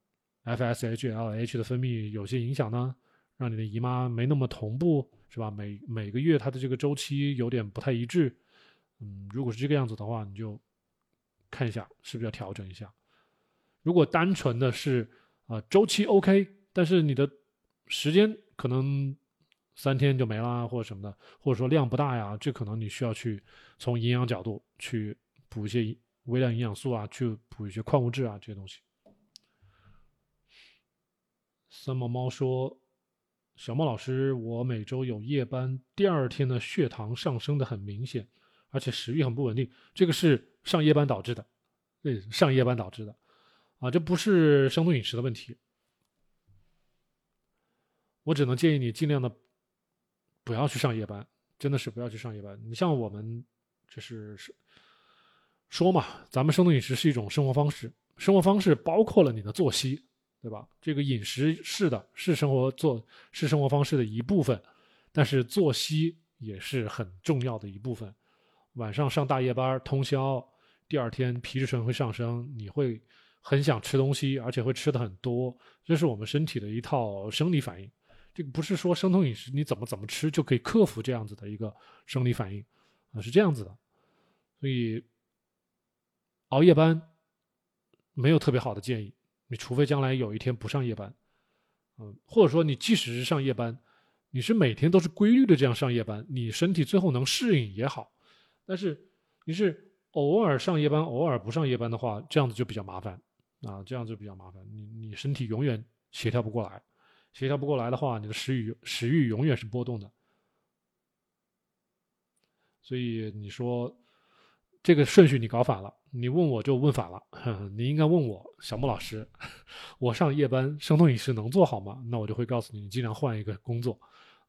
[0.43, 2.95] FSH、LH 的分泌有些影响呢？
[3.35, 5.49] 让你的姨妈没那么同步，是吧？
[5.49, 8.31] 每每个月它的这个周期有点不太一致。
[8.99, 10.61] 嗯，如果是这个样子的话，你就
[11.49, 12.93] 看一下是不是要调整一下。
[13.81, 15.09] 如果单纯的是
[15.47, 17.27] 啊周期 OK，但是你的
[17.88, 19.17] 时间可能。
[19.75, 23.43] 三天就没了，或者什么的，或者说量不大呀，这可能你需要去
[23.77, 25.15] 从营养角度去
[25.49, 28.79] 补一些微量营养素啊，去补一些矿物质啊这些东西。
[31.69, 32.79] 三毛猫说
[33.57, 38.25] ：“小猫老师，我每周有夜班，第二天的血糖上升的很明显，
[38.69, 41.45] 而且食欲很不稳定，这个是上夜班导致的，
[42.01, 43.13] 对，上夜班导致的，
[43.79, 45.57] 啊，这不是生酮饮食的问题，
[48.23, 49.29] 我只能建议你尽量的。”
[50.45, 51.27] 不要去上夜班，
[51.60, 52.58] 真的是不要去上夜班。
[52.63, 53.43] 你像我们，
[53.89, 54.38] 就是
[55.69, 60.01] 说嘛，咱们生酮饮食是一种生活方式，生活方式包括了你的作息，
[60.41, 60.65] 对吧？
[60.79, 64.62] 这个饮食是的，是生活做是生活方式的一部分，
[65.12, 68.13] 但是作息也是很重要的一部分。
[68.73, 70.47] 晚上上大夜班通宵，
[70.88, 73.01] 第二天皮质醇会上升，你会
[73.41, 77.89] 很想吃东西，而且会吃的很多，这是我们身体的一套生理反应。
[78.35, 81.73] 这个不是说生酮饮食你怎么怎么吃就可以克服这样子的一个
[82.05, 82.63] 生理反应
[83.13, 83.77] 啊，是这样子的，
[84.59, 85.01] 所以
[86.49, 87.01] 熬夜班
[88.13, 89.13] 没有特别好的建议，
[89.47, 91.13] 你除非将来有一天不上夜班，
[91.97, 93.77] 嗯，或者说你即使是上夜班，
[94.31, 98.11] 你是每天都是规律的这样上夜班，你身体最后能适应也好，
[98.65, 99.01] 但是
[99.45, 103.21] 你是偶尔上夜班，偶尔不上夜班的话，这样子就比较麻烦
[103.61, 106.83] 啊，这样就比较麻烦，你你身体永远协调不过来。
[107.35, 110.09] 协调不过来的话，你的食欲食欲永远是波动的。
[112.81, 113.93] 所以你说
[114.81, 117.21] 这个顺序你搞反了，你问我就问反了。
[117.75, 119.27] 你应该问我小木老师，
[119.99, 122.01] 我上夜班生酮饮食能做好吗？
[122.09, 123.99] 那我就会告诉你，你尽量换一个工作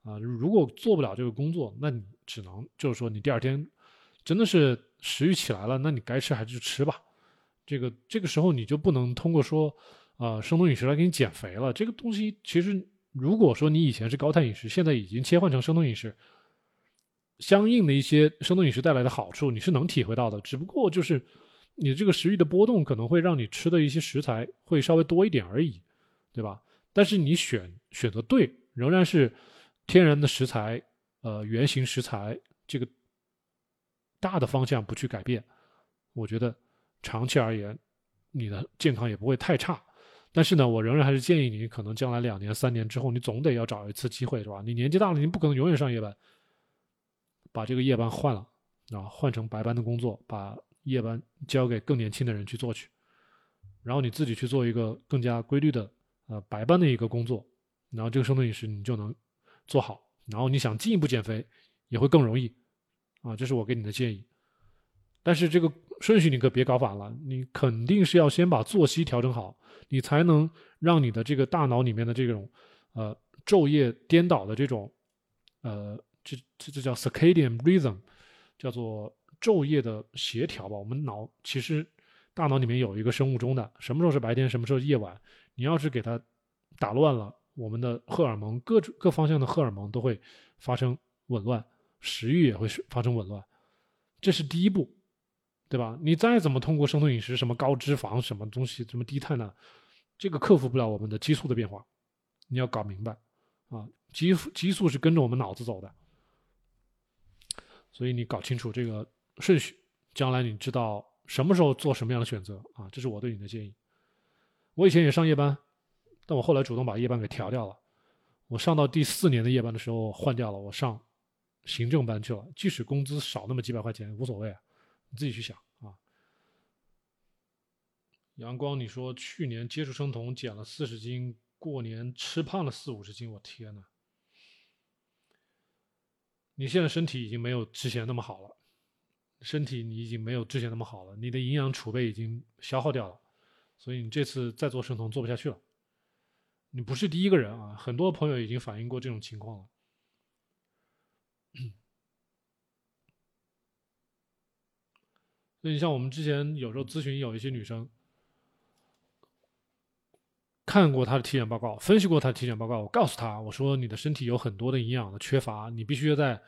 [0.05, 0.16] 啊。
[0.20, 3.68] 如果做不了这个工作，那你只能就是说你第二天
[4.22, 7.03] 真的是食欲起来了，那你该吃还是吃吧。
[7.66, 9.77] 这个这个时候你就不能通过说。
[10.17, 11.73] 啊，生酮饮食来给你减肥了。
[11.73, 16.17] 这个东西其实，如果说你以前是高碳饮食，现在已经切换成生酮饮食，
[17.39, 20.41] 相应的一些生酮饮食带来的好处，你是能体会到的。
[20.41, 21.23] 只不过就是
[21.75, 25.83] 你这个食欲的波动可能会让你吃的一些食材会稍微多一点而已，
[26.33, 26.63] 对吧？
[26.95, 29.31] 但是你选选择对，仍然是
[29.87, 30.83] 天然的食材，
[31.21, 32.89] 呃，原型食材，这个
[34.19, 35.45] 大的方向不去改变，
[36.15, 36.57] 我觉得
[37.03, 37.79] 长期而言，
[38.31, 39.83] 你的健康也不会太差。
[40.37, 44.61] 但是呢，我仍然还是建议你，可能将来两年、三年之后，你总得要找一次机会，是吧？
[44.61, 46.14] 你年纪大了，你不可能永远上夜班，
[47.53, 48.46] 把这个夜班换了，
[48.90, 52.90] 啊，换成白班的工作，把夜班交给更年轻的人去做去，
[53.83, 55.90] 然后你自己去做一个更加规律的
[56.27, 57.42] 呃白班的一个工作，
[57.88, 59.14] 然后这个生酮饮食你就能
[59.66, 61.42] 做好，然后你想进一步减肥
[61.88, 62.55] 也会更容易，
[63.22, 64.22] 啊，这是我给你的建议。
[65.22, 69.57] 但是这个顺序你可别搞反了，你肯定是要先把作息调整好。
[69.89, 70.51] 你才能
[70.81, 72.51] 让你的这个大脑里面的这种，
[72.95, 74.93] 呃，昼夜颠倒的这种，
[75.62, 77.97] 呃，这这这叫 circadian rhythm，
[78.59, 80.77] 叫做昼夜的协调吧。
[80.77, 81.87] 我们脑其实
[82.35, 85.18] 大脑里面有一个生物钟的，什么时候是白天，什么时候夜晚。
[85.55, 86.20] 你要是给它
[86.79, 90.20] 打乱了，我们的荷尔蒙各各方向的荷尔蒙都会
[90.59, 90.99] 发生
[91.29, 91.64] 紊乱，
[92.01, 93.41] 食欲也会发生紊乱。
[94.20, 94.95] 这是第一步。
[95.69, 95.99] 对吧？
[96.01, 99.53] 你再怎么通过生酮饮食，什么高脂肪，什么东西，什么低碳呢？
[100.17, 101.85] 这个克服不了我们的激素的变化。
[102.49, 103.12] 你要搞明白
[103.69, 105.93] 啊，激素激素是跟着我们脑子走的，
[107.93, 109.07] 所以你搞清楚这个
[109.39, 109.75] 顺序，
[110.14, 112.89] 将来你知道什么时候做什么样的选择啊。
[112.93, 113.75] 这是我对你的建议。
[114.75, 115.59] 我以前也上夜班，
[116.25, 117.77] 但我后来主动把夜班给调掉了。
[118.47, 121.01] 我上到第四年的夜班的时候换掉了，我上
[121.64, 122.47] 行政班去了。
[122.55, 124.61] 即使工资少那么几百块钱无所谓啊，
[125.11, 125.99] 你自己去想啊。
[128.37, 133.83] 阳光，你说去年接触生酮减了四十斤，过年吃胖了四五十斤，我天呐！
[136.55, 138.59] 你现在身体已经没有之前那么好了，
[139.43, 143.21] 身体你已经没有之前那么好了，你的营养储备已经消耗掉了，
[143.77, 145.61] 所以你这次再做生酮做不下去了。
[146.71, 149.69] 你不是第一个人啊，很多朋友已经反映过这种情况了。
[155.67, 157.89] 所以你像我们之前有时候咨询有一些女生，
[160.64, 166.41] 看过她的体检报告，分析过她的体检报告，我告诉她，我说你的身体有很多的营养的缺乏，你必须要在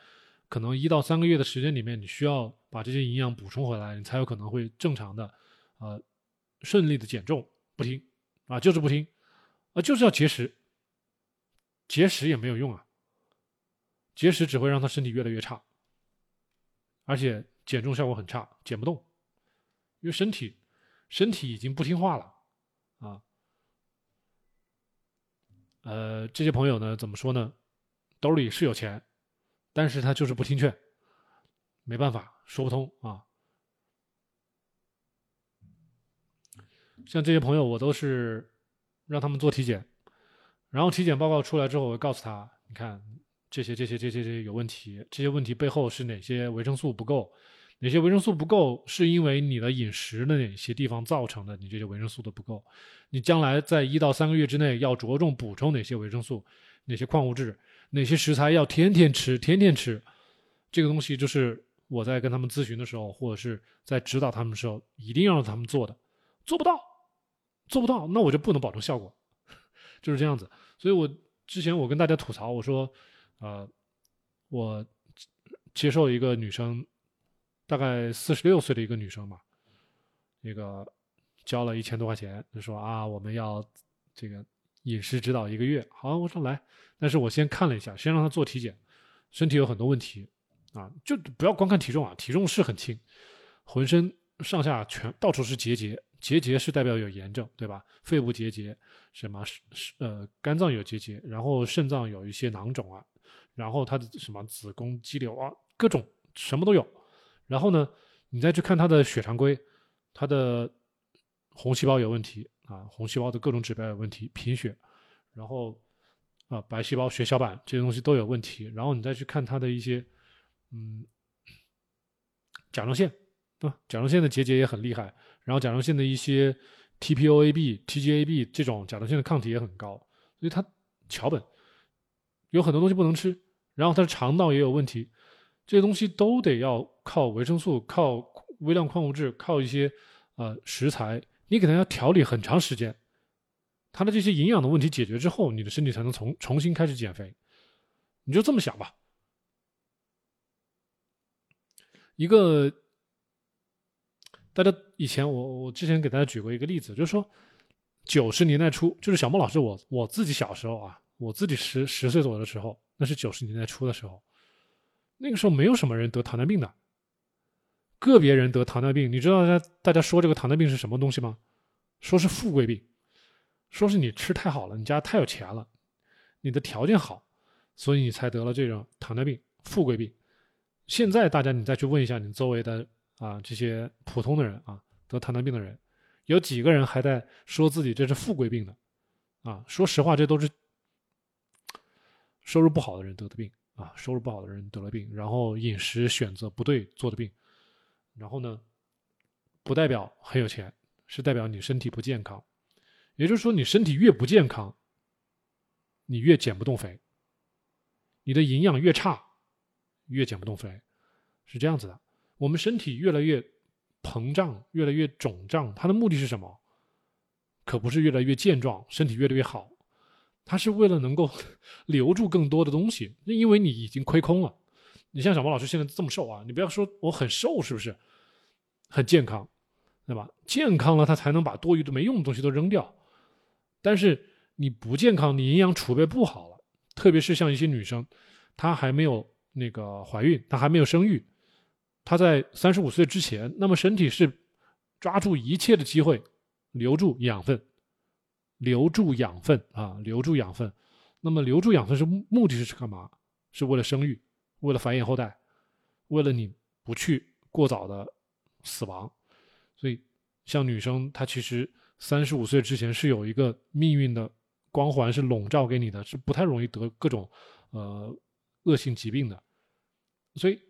[0.47, 5.29] 可能一到三个月的时间里面，你需要把这些营养补充回来，你才有可能会正常的，
[5.79, 6.01] 呃，
[6.61, 7.45] 顺利的减重。
[7.75, 8.01] 不听
[8.47, 9.05] 啊，就是不听。
[9.73, 10.55] 啊，就是要节食，
[11.89, 12.85] 节食也没有用啊，
[14.15, 15.61] 节食只会让他身体越来越差，
[17.03, 19.05] 而且减重效果很差，减不动，
[20.01, 20.59] 因为身体
[21.09, 22.33] 身体已经不听话了
[22.99, 23.21] 啊。
[25.81, 27.53] 呃，这些朋友呢，怎么说呢？
[28.19, 29.01] 兜里是有钱，
[29.73, 30.77] 但是他就是不听劝，
[31.83, 33.25] 没办法，说不通啊。
[37.07, 38.53] 像这些朋友，我都是。
[39.09, 39.83] 让他们做体检，
[40.69, 43.03] 然后体检报告出来之后，我告诉他：你看
[43.49, 47.33] 这些、这些、这些、这些有问题，这些问题背后是哪些维生素不够？
[47.79, 51.55] 哪些维生素不够是因为你的饮食的哪些地方造成的？
[51.57, 52.63] 你这些维生素的不够，
[53.09, 56.45] 你将来在一到三个月之内要着重补充哪些维生素、
[56.85, 57.57] 哪些矿物质、
[57.89, 60.01] 哪些食材要天天吃、天天吃。
[60.71, 65.95] 这个东西就是我在跟他们咨询的时候，或者是在指导他们的时候，一定要让他们做的，
[66.45, 66.79] 做不到。
[67.67, 69.15] 做不到，那我就不能保证效果，
[70.01, 70.49] 就是这样子。
[70.79, 71.07] 所以我
[71.45, 72.91] 之前我跟大家吐槽，我说，
[73.37, 73.69] 呃，
[74.49, 74.83] 我
[75.75, 76.83] 接受一个女生，
[77.69, 79.39] 大概四十六岁的一个女生嘛，
[80.41, 80.83] 那个
[81.45, 83.63] 交了一千多块钱，就说啊，我们要
[84.15, 84.43] 这个
[84.85, 85.87] 饮食指导一个月。
[85.91, 86.59] 好，我说来，
[86.97, 88.75] 但是我先看了一下，先让她做体检，
[89.29, 90.27] 身体有很多问题
[90.73, 92.99] 啊，就不要光看体重啊，体重是很轻，
[93.63, 96.01] 浑身上下全到处是结节。
[96.19, 97.85] 结节是代表有炎症，对吧？
[98.03, 98.75] 肺部结节，
[99.13, 103.05] 什么是是呃肝脏有结节，然后肾脏有一些囊肿啊，
[103.53, 106.03] 然后她的什么子宫肌瘤啊，各种
[106.33, 106.85] 什么都有。
[107.49, 107.89] 然后呢，
[108.29, 109.59] 你再去看他的血常规，
[110.13, 110.71] 他的
[111.49, 114.77] 红细胞有问题啊，红细胞的各种指标有问题，贫血，
[115.33, 115.81] 然后
[116.49, 118.71] 啊白细胞、血小板这些东西都有问题。
[118.75, 120.05] 然后你再去看他的一些
[120.71, 121.03] 嗯
[122.71, 123.11] 甲状腺
[123.57, 125.13] 对啊，甲状腺的结节也很厉害。
[125.43, 126.55] 然后甲状腺的一些
[126.99, 129.97] TPOAB、TGAB 这种甲状腺的抗体也很高，
[130.39, 130.63] 所以他
[131.07, 131.43] 桥本
[132.51, 133.41] 有很多东西不能吃，
[133.73, 135.09] 然后他的肠道也有问题，
[135.69, 138.27] 这些东西都得要靠维生素、靠
[138.61, 139.91] 微量矿物质、靠一些
[140.33, 142.99] 呃食材，你给它要调理很长时间，
[143.91, 147.35] 它的这些营养的问题解决之后，你的身体才能重重新开始减肥，
[148.23, 148.95] 你就这么想吧，
[152.15, 152.73] 一个。
[154.51, 157.29] 大家以前我我之前给大家举过一个例子，就是说
[158.05, 164.21] 九十年代初，就是小莫老师我我自己小时候啊，我自己十十岁左右的时候，那是九十年代初的时候，
[165.19, 166.73] 那个时候没有什么人得糖尿病的，
[167.99, 171.37] 个别人得糖尿病，你知道大家大家说这个糖尿病是什么东西吗？
[171.99, 172.83] 说是富贵病，
[173.69, 175.67] 说是你吃太好了，你家太有钱了，
[176.41, 177.23] 你的条件好，
[177.75, 180.11] 所以你才得了这种糖尿病，富贵病。
[180.87, 182.87] 现在大家你再去问一下你周围的。
[183.19, 185.77] 啊，这些普通的人啊，得糖尿病的人，
[186.27, 188.73] 有几个人还在说自己这是富贵病的？
[189.41, 190.49] 啊，说实话，这都是
[192.39, 193.51] 收入不好的人得的病
[193.83, 197.31] 啊，收入不好的人得了病，然后饮食选择不对做的病，
[198.15, 198.59] 然后呢，
[199.63, 200.73] 不代表很有钱，
[201.07, 202.43] 是代表你身体不健康。
[203.15, 204.75] 也就是说，你身体越不健康，
[206.05, 206.99] 你越减不动肥，
[208.23, 209.21] 你的营养越差，
[210.07, 210.81] 越减不动肥，
[211.45, 211.99] 是这样子的。
[212.37, 213.45] 我们身体越来越
[214.01, 216.61] 膨胀，越来越肿胀，它的目的是什么？
[217.65, 219.69] 可不是越来越健壮，身体越来越好，
[220.49, 221.29] 它是为了能够
[221.85, 223.15] 留住更多的东西。
[223.25, 224.51] 因为你已经亏空了。
[225.11, 227.95] 你像小毛老师现在这么瘦啊，你不要说我很瘦，是不是？
[228.89, 229.47] 很健康，
[230.07, 230.27] 对吧？
[230.47, 232.95] 健康了，他才能把多余的没用的东西都扔掉。
[233.79, 236.57] 但是你不健康，你营养储备不好了，
[236.95, 238.03] 特别是像一些女生，
[238.57, 241.23] 她还没有那个怀孕，她还没有生育。
[242.03, 244.39] 她在三十五岁之前，那么身体是
[244.99, 246.23] 抓住一切的机会，
[246.71, 247.61] 留住养分，
[248.59, 250.71] 留住养分啊，留住养分。
[251.19, 253.09] 那么留住养分是目的是干嘛？
[253.51, 254.21] 是为了生育，
[254.59, 255.37] 为了繁衍后代，
[256.07, 256.53] 为了你
[256.83, 258.07] 不去过早的
[258.63, 259.11] 死亡。
[259.75, 260.01] 所以，
[260.45, 264.31] 像女生，她其实三十五岁之前是有一个命运的
[264.71, 267.29] 光环是笼罩给你的，是不太容易得各种
[267.71, 268.15] 呃
[268.63, 269.43] 恶性疾病的。
[270.35, 270.61] 所以，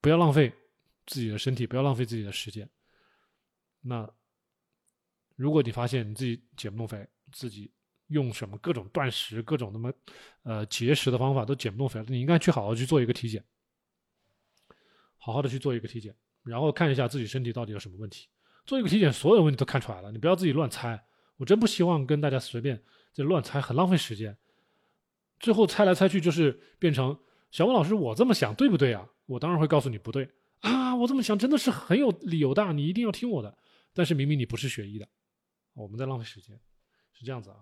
[0.00, 0.52] 不要浪费
[1.06, 2.68] 自己的身体，不要浪费自己的时间。
[3.80, 4.08] 那
[5.40, 7.72] 如果你发现你自己减不动肥，自己
[8.08, 9.90] 用什么各种断食、各种那么
[10.42, 13.42] 呃节食的方法都减不动肥，你应该去好好去做一个体检，
[15.16, 18.28] 好好的去做一个体检，然后看一下自己身体到底有什么问题。
[18.66, 21.02] 做一个体检，所有问题都看出来了，你不要自己乱猜。
[21.38, 22.78] 我真不希望跟大家随便
[23.14, 24.36] 这乱猜，很浪费时间。
[25.38, 27.18] 最后猜来猜去，就是变成
[27.50, 29.08] 小王老师，我这么想对不对啊？
[29.24, 30.28] 我当然会告诉你不对
[30.58, 33.56] 啊，我这么想真的是很有理由的，你一定要听我的。
[33.94, 35.08] 但是明明你不是学医的，
[35.74, 36.58] 我们在浪费时间，
[37.12, 37.56] 是这样子啊。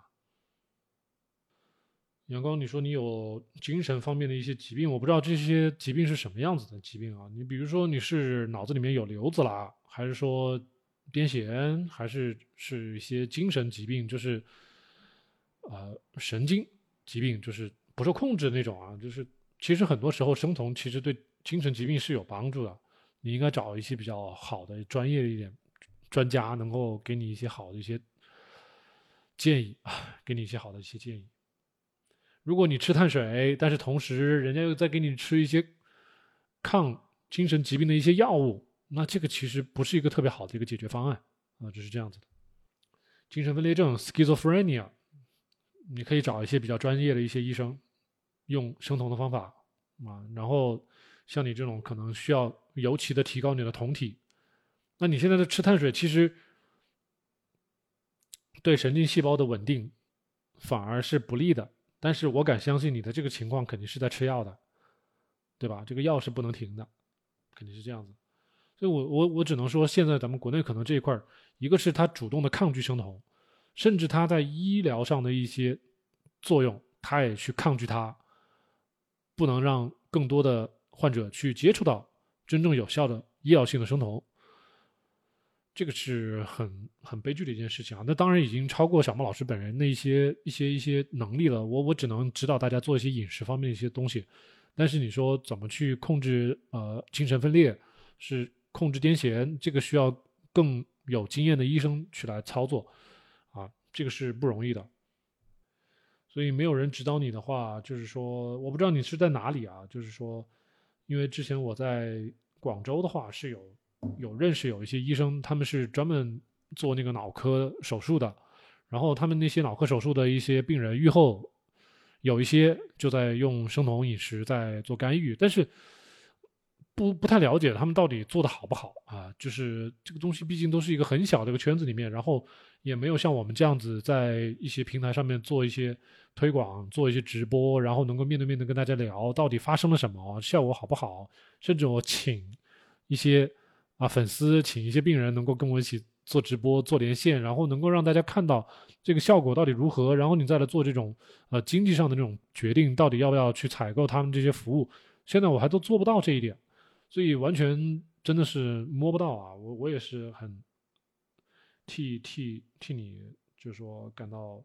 [2.27, 7.27] 阳光，你说你有精神方面的一些疾病，我不知道这些疾病是什么样子的疾病啊？
[7.33, 10.61] 你比如说你是脑子里面有瘤子啦，还是说
[11.11, 14.45] 癫痫，还是是一些精神疾病，就是
[15.63, 16.69] 呃神经
[17.07, 18.95] 疾病，就是不受控制那种啊？
[18.99, 19.27] 就是
[19.59, 22.79] 其实很多时候生酮其实对精神疾病是有帮助的，
[23.23, 25.57] 你应该找一些比较好的专业一点。
[26.11, 28.01] 专家能够给你一些好的一些
[29.37, 29.93] 建议啊，
[30.25, 31.29] 给你一些好的一些建议。
[32.43, 35.75] 如果你吃碳水，但是同时人家又在给你吃一些
[36.63, 41.23] 抗精神疾病的一些药物，那这个其实不是一个特别好的一个解决方案
[41.61, 42.27] 啊，就是这样子的。
[43.29, 44.89] 精神分裂症 （schizophrenia），
[45.91, 47.79] 你可以找一些比较专业的一些医生，
[48.47, 49.55] 用生酮的方法
[50.07, 50.83] 啊，然后
[51.27, 54.19] 像你这种可能需要尤其的提高你的酮体。
[54.99, 56.35] 那你现在的吃碳水，其实
[58.63, 59.91] 对神经细胞的稳定
[60.59, 61.73] 反而是不利的。
[62.01, 64.57] 但是我敢相信你的这个情况肯定是在吃药的，
[65.59, 65.83] 对吧？
[65.87, 66.87] 这个药是不能停的，
[67.55, 68.13] 肯定是这样子。
[68.77, 71.21] 所以我我我只能说，现在咱们国内可能这一块
[71.59, 73.21] 一个是他主动的抗拒生酮，
[73.75, 75.77] 甚至他在医疗上的一些
[76.41, 78.17] 作用，他也去抗拒它，
[79.35, 82.09] 不能让更多的患者去接触到
[82.47, 84.25] 真正有效的医疗性的生酮。
[85.79, 88.03] 这个是很很悲剧的一件事情啊！
[88.05, 91.65] 那当然已经超过小莫老师本人的一些一些一些能力了。
[91.65, 94.27] 我我只能指导大家做一些饮食方面的一些东西，
[94.75, 97.79] 但是你说怎么去控制呃精神分裂，
[98.19, 100.11] 是控制癫痫，这个需要
[100.53, 102.85] 更有经验的医生去来操作
[103.51, 104.85] 啊，这个是不容易的。
[106.27, 110.45] 所以没有人指导你的话，就是说我不知道你是在哪里啊，就是说，
[111.07, 112.19] 因为之前我在
[112.59, 113.78] 广州的话是有。
[114.19, 116.41] 有认识有一些医生，他们是专门
[116.77, 118.33] 做那个脑科手术的，
[118.89, 121.51] 然后他们那些脑科手术的一些病人愈后，
[122.21, 125.69] 有一些就在用生酮饮食在做干预，但是
[126.95, 129.35] 不不太了解他们到底做的好不好啊？
[129.39, 132.47] 就是这个东西毕竟都是一个很小的一个圈子里面，然后
[132.83, 135.97] 也没有像我们这样子在一些平台上面做一些
[136.37, 141.29] 推广，做一些直播，然后能够面对面的跟大家聊到底发生了什么，效果好不好，
[141.61, 142.45] 甚至我请
[143.09, 143.51] 一些。
[143.99, 148.67] 啊，粉丝请一些病人能够跟我一起做直播、做连线，然后能够让大家看到
[149.03, 151.15] 这个效果到底如何，然后你再来做这种
[151.51, 154.89] 呃经济上的这种决定，到底要不要去采购他们这些服务。
[155.27, 156.57] 现在我还都做不到这一点，
[157.11, 159.55] 所以完全真的是摸不到啊！
[159.55, 160.63] 我我也是很
[161.85, 164.63] 替替替你，就是说感到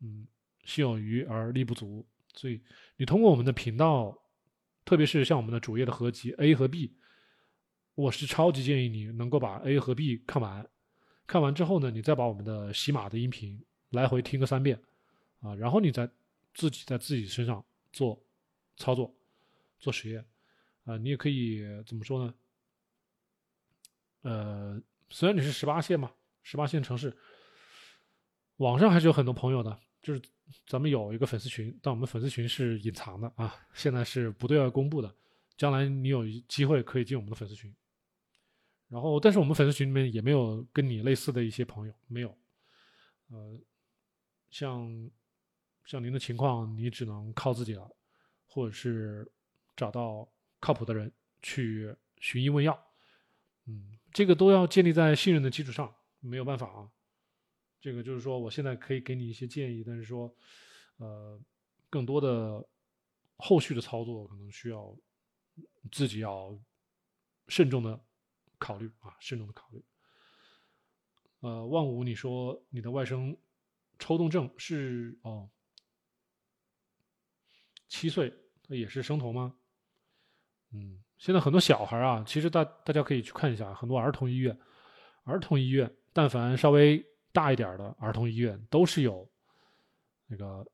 [0.00, 0.26] 嗯
[0.64, 2.06] 心有余而力不足。
[2.34, 2.60] 所以
[2.96, 4.16] 你通过我们的频道，
[4.84, 6.92] 特别是像我们的主页的合集 A 和 B。
[7.94, 10.66] 我是超级建议你能够把 A 和 B 看完，
[11.26, 14.80] 看完之后呢，你再把我们的喜马的音频来回听个三遍，
[15.40, 16.08] 啊，然后你再
[16.54, 17.62] 自己在自己身上
[17.92, 18.18] 做
[18.78, 19.14] 操作、
[19.78, 20.24] 做实验，
[20.84, 22.34] 啊，你也可以怎么说呢？
[24.22, 24.80] 呃，
[25.10, 26.10] 虽然你是十八线嘛，
[26.42, 27.14] 十八线城市，
[28.56, 30.22] 网上还是有很多朋友的，就是
[30.66, 35.14] 咱们有一个粉丝群，但我们粉丝群是隐藏的啊，现在是不对外公布的，
[35.58, 37.70] 将来你有机会可以进我们的粉丝群。
[38.92, 42.28] 然后，但是我们粉丝群里面也没有跟你类似的一些朋友，没有。
[43.30, 43.58] 呃，
[44.50, 45.10] 像
[45.86, 47.90] 像您的情况，你只能靠自己了，
[48.46, 49.32] 或者是
[49.74, 50.30] 找到
[50.60, 52.78] 靠谱的人去寻医问药。
[53.64, 55.90] 嗯，这个都要建立在信任的基础上，
[56.20, 56.92] 没有办法啊。
[57.80, 60.36] 这个就是说，我现在可以给你一些建议，但是说，
[60.98, 61.40] 呃，
[61.88, 62.62] 更多的
[63.38, 64.94] 后续的操作可能需要
[65.90, 66.54] 自己要
[67.48, 67.98] 慎重的。
[68.62, 69.84] 考虑啊，慎重的考虑。
[71.40, 73.36] 呃，万五，你说你的外甥
[73.98, 75.50] 抽动症是哦，
[77.88, 78.32] 七岁，
[78.62, 79.56] 他也是生酮吗？
[80.70, 84.56] 嗯，现在很多小孩啊，其实大大家可以去看一下，很多儿童医院，
[85.24, 89.28] 儿童医院，但凡稍微大一点的儿童医院，都是有
[90.26, 90.64] 那个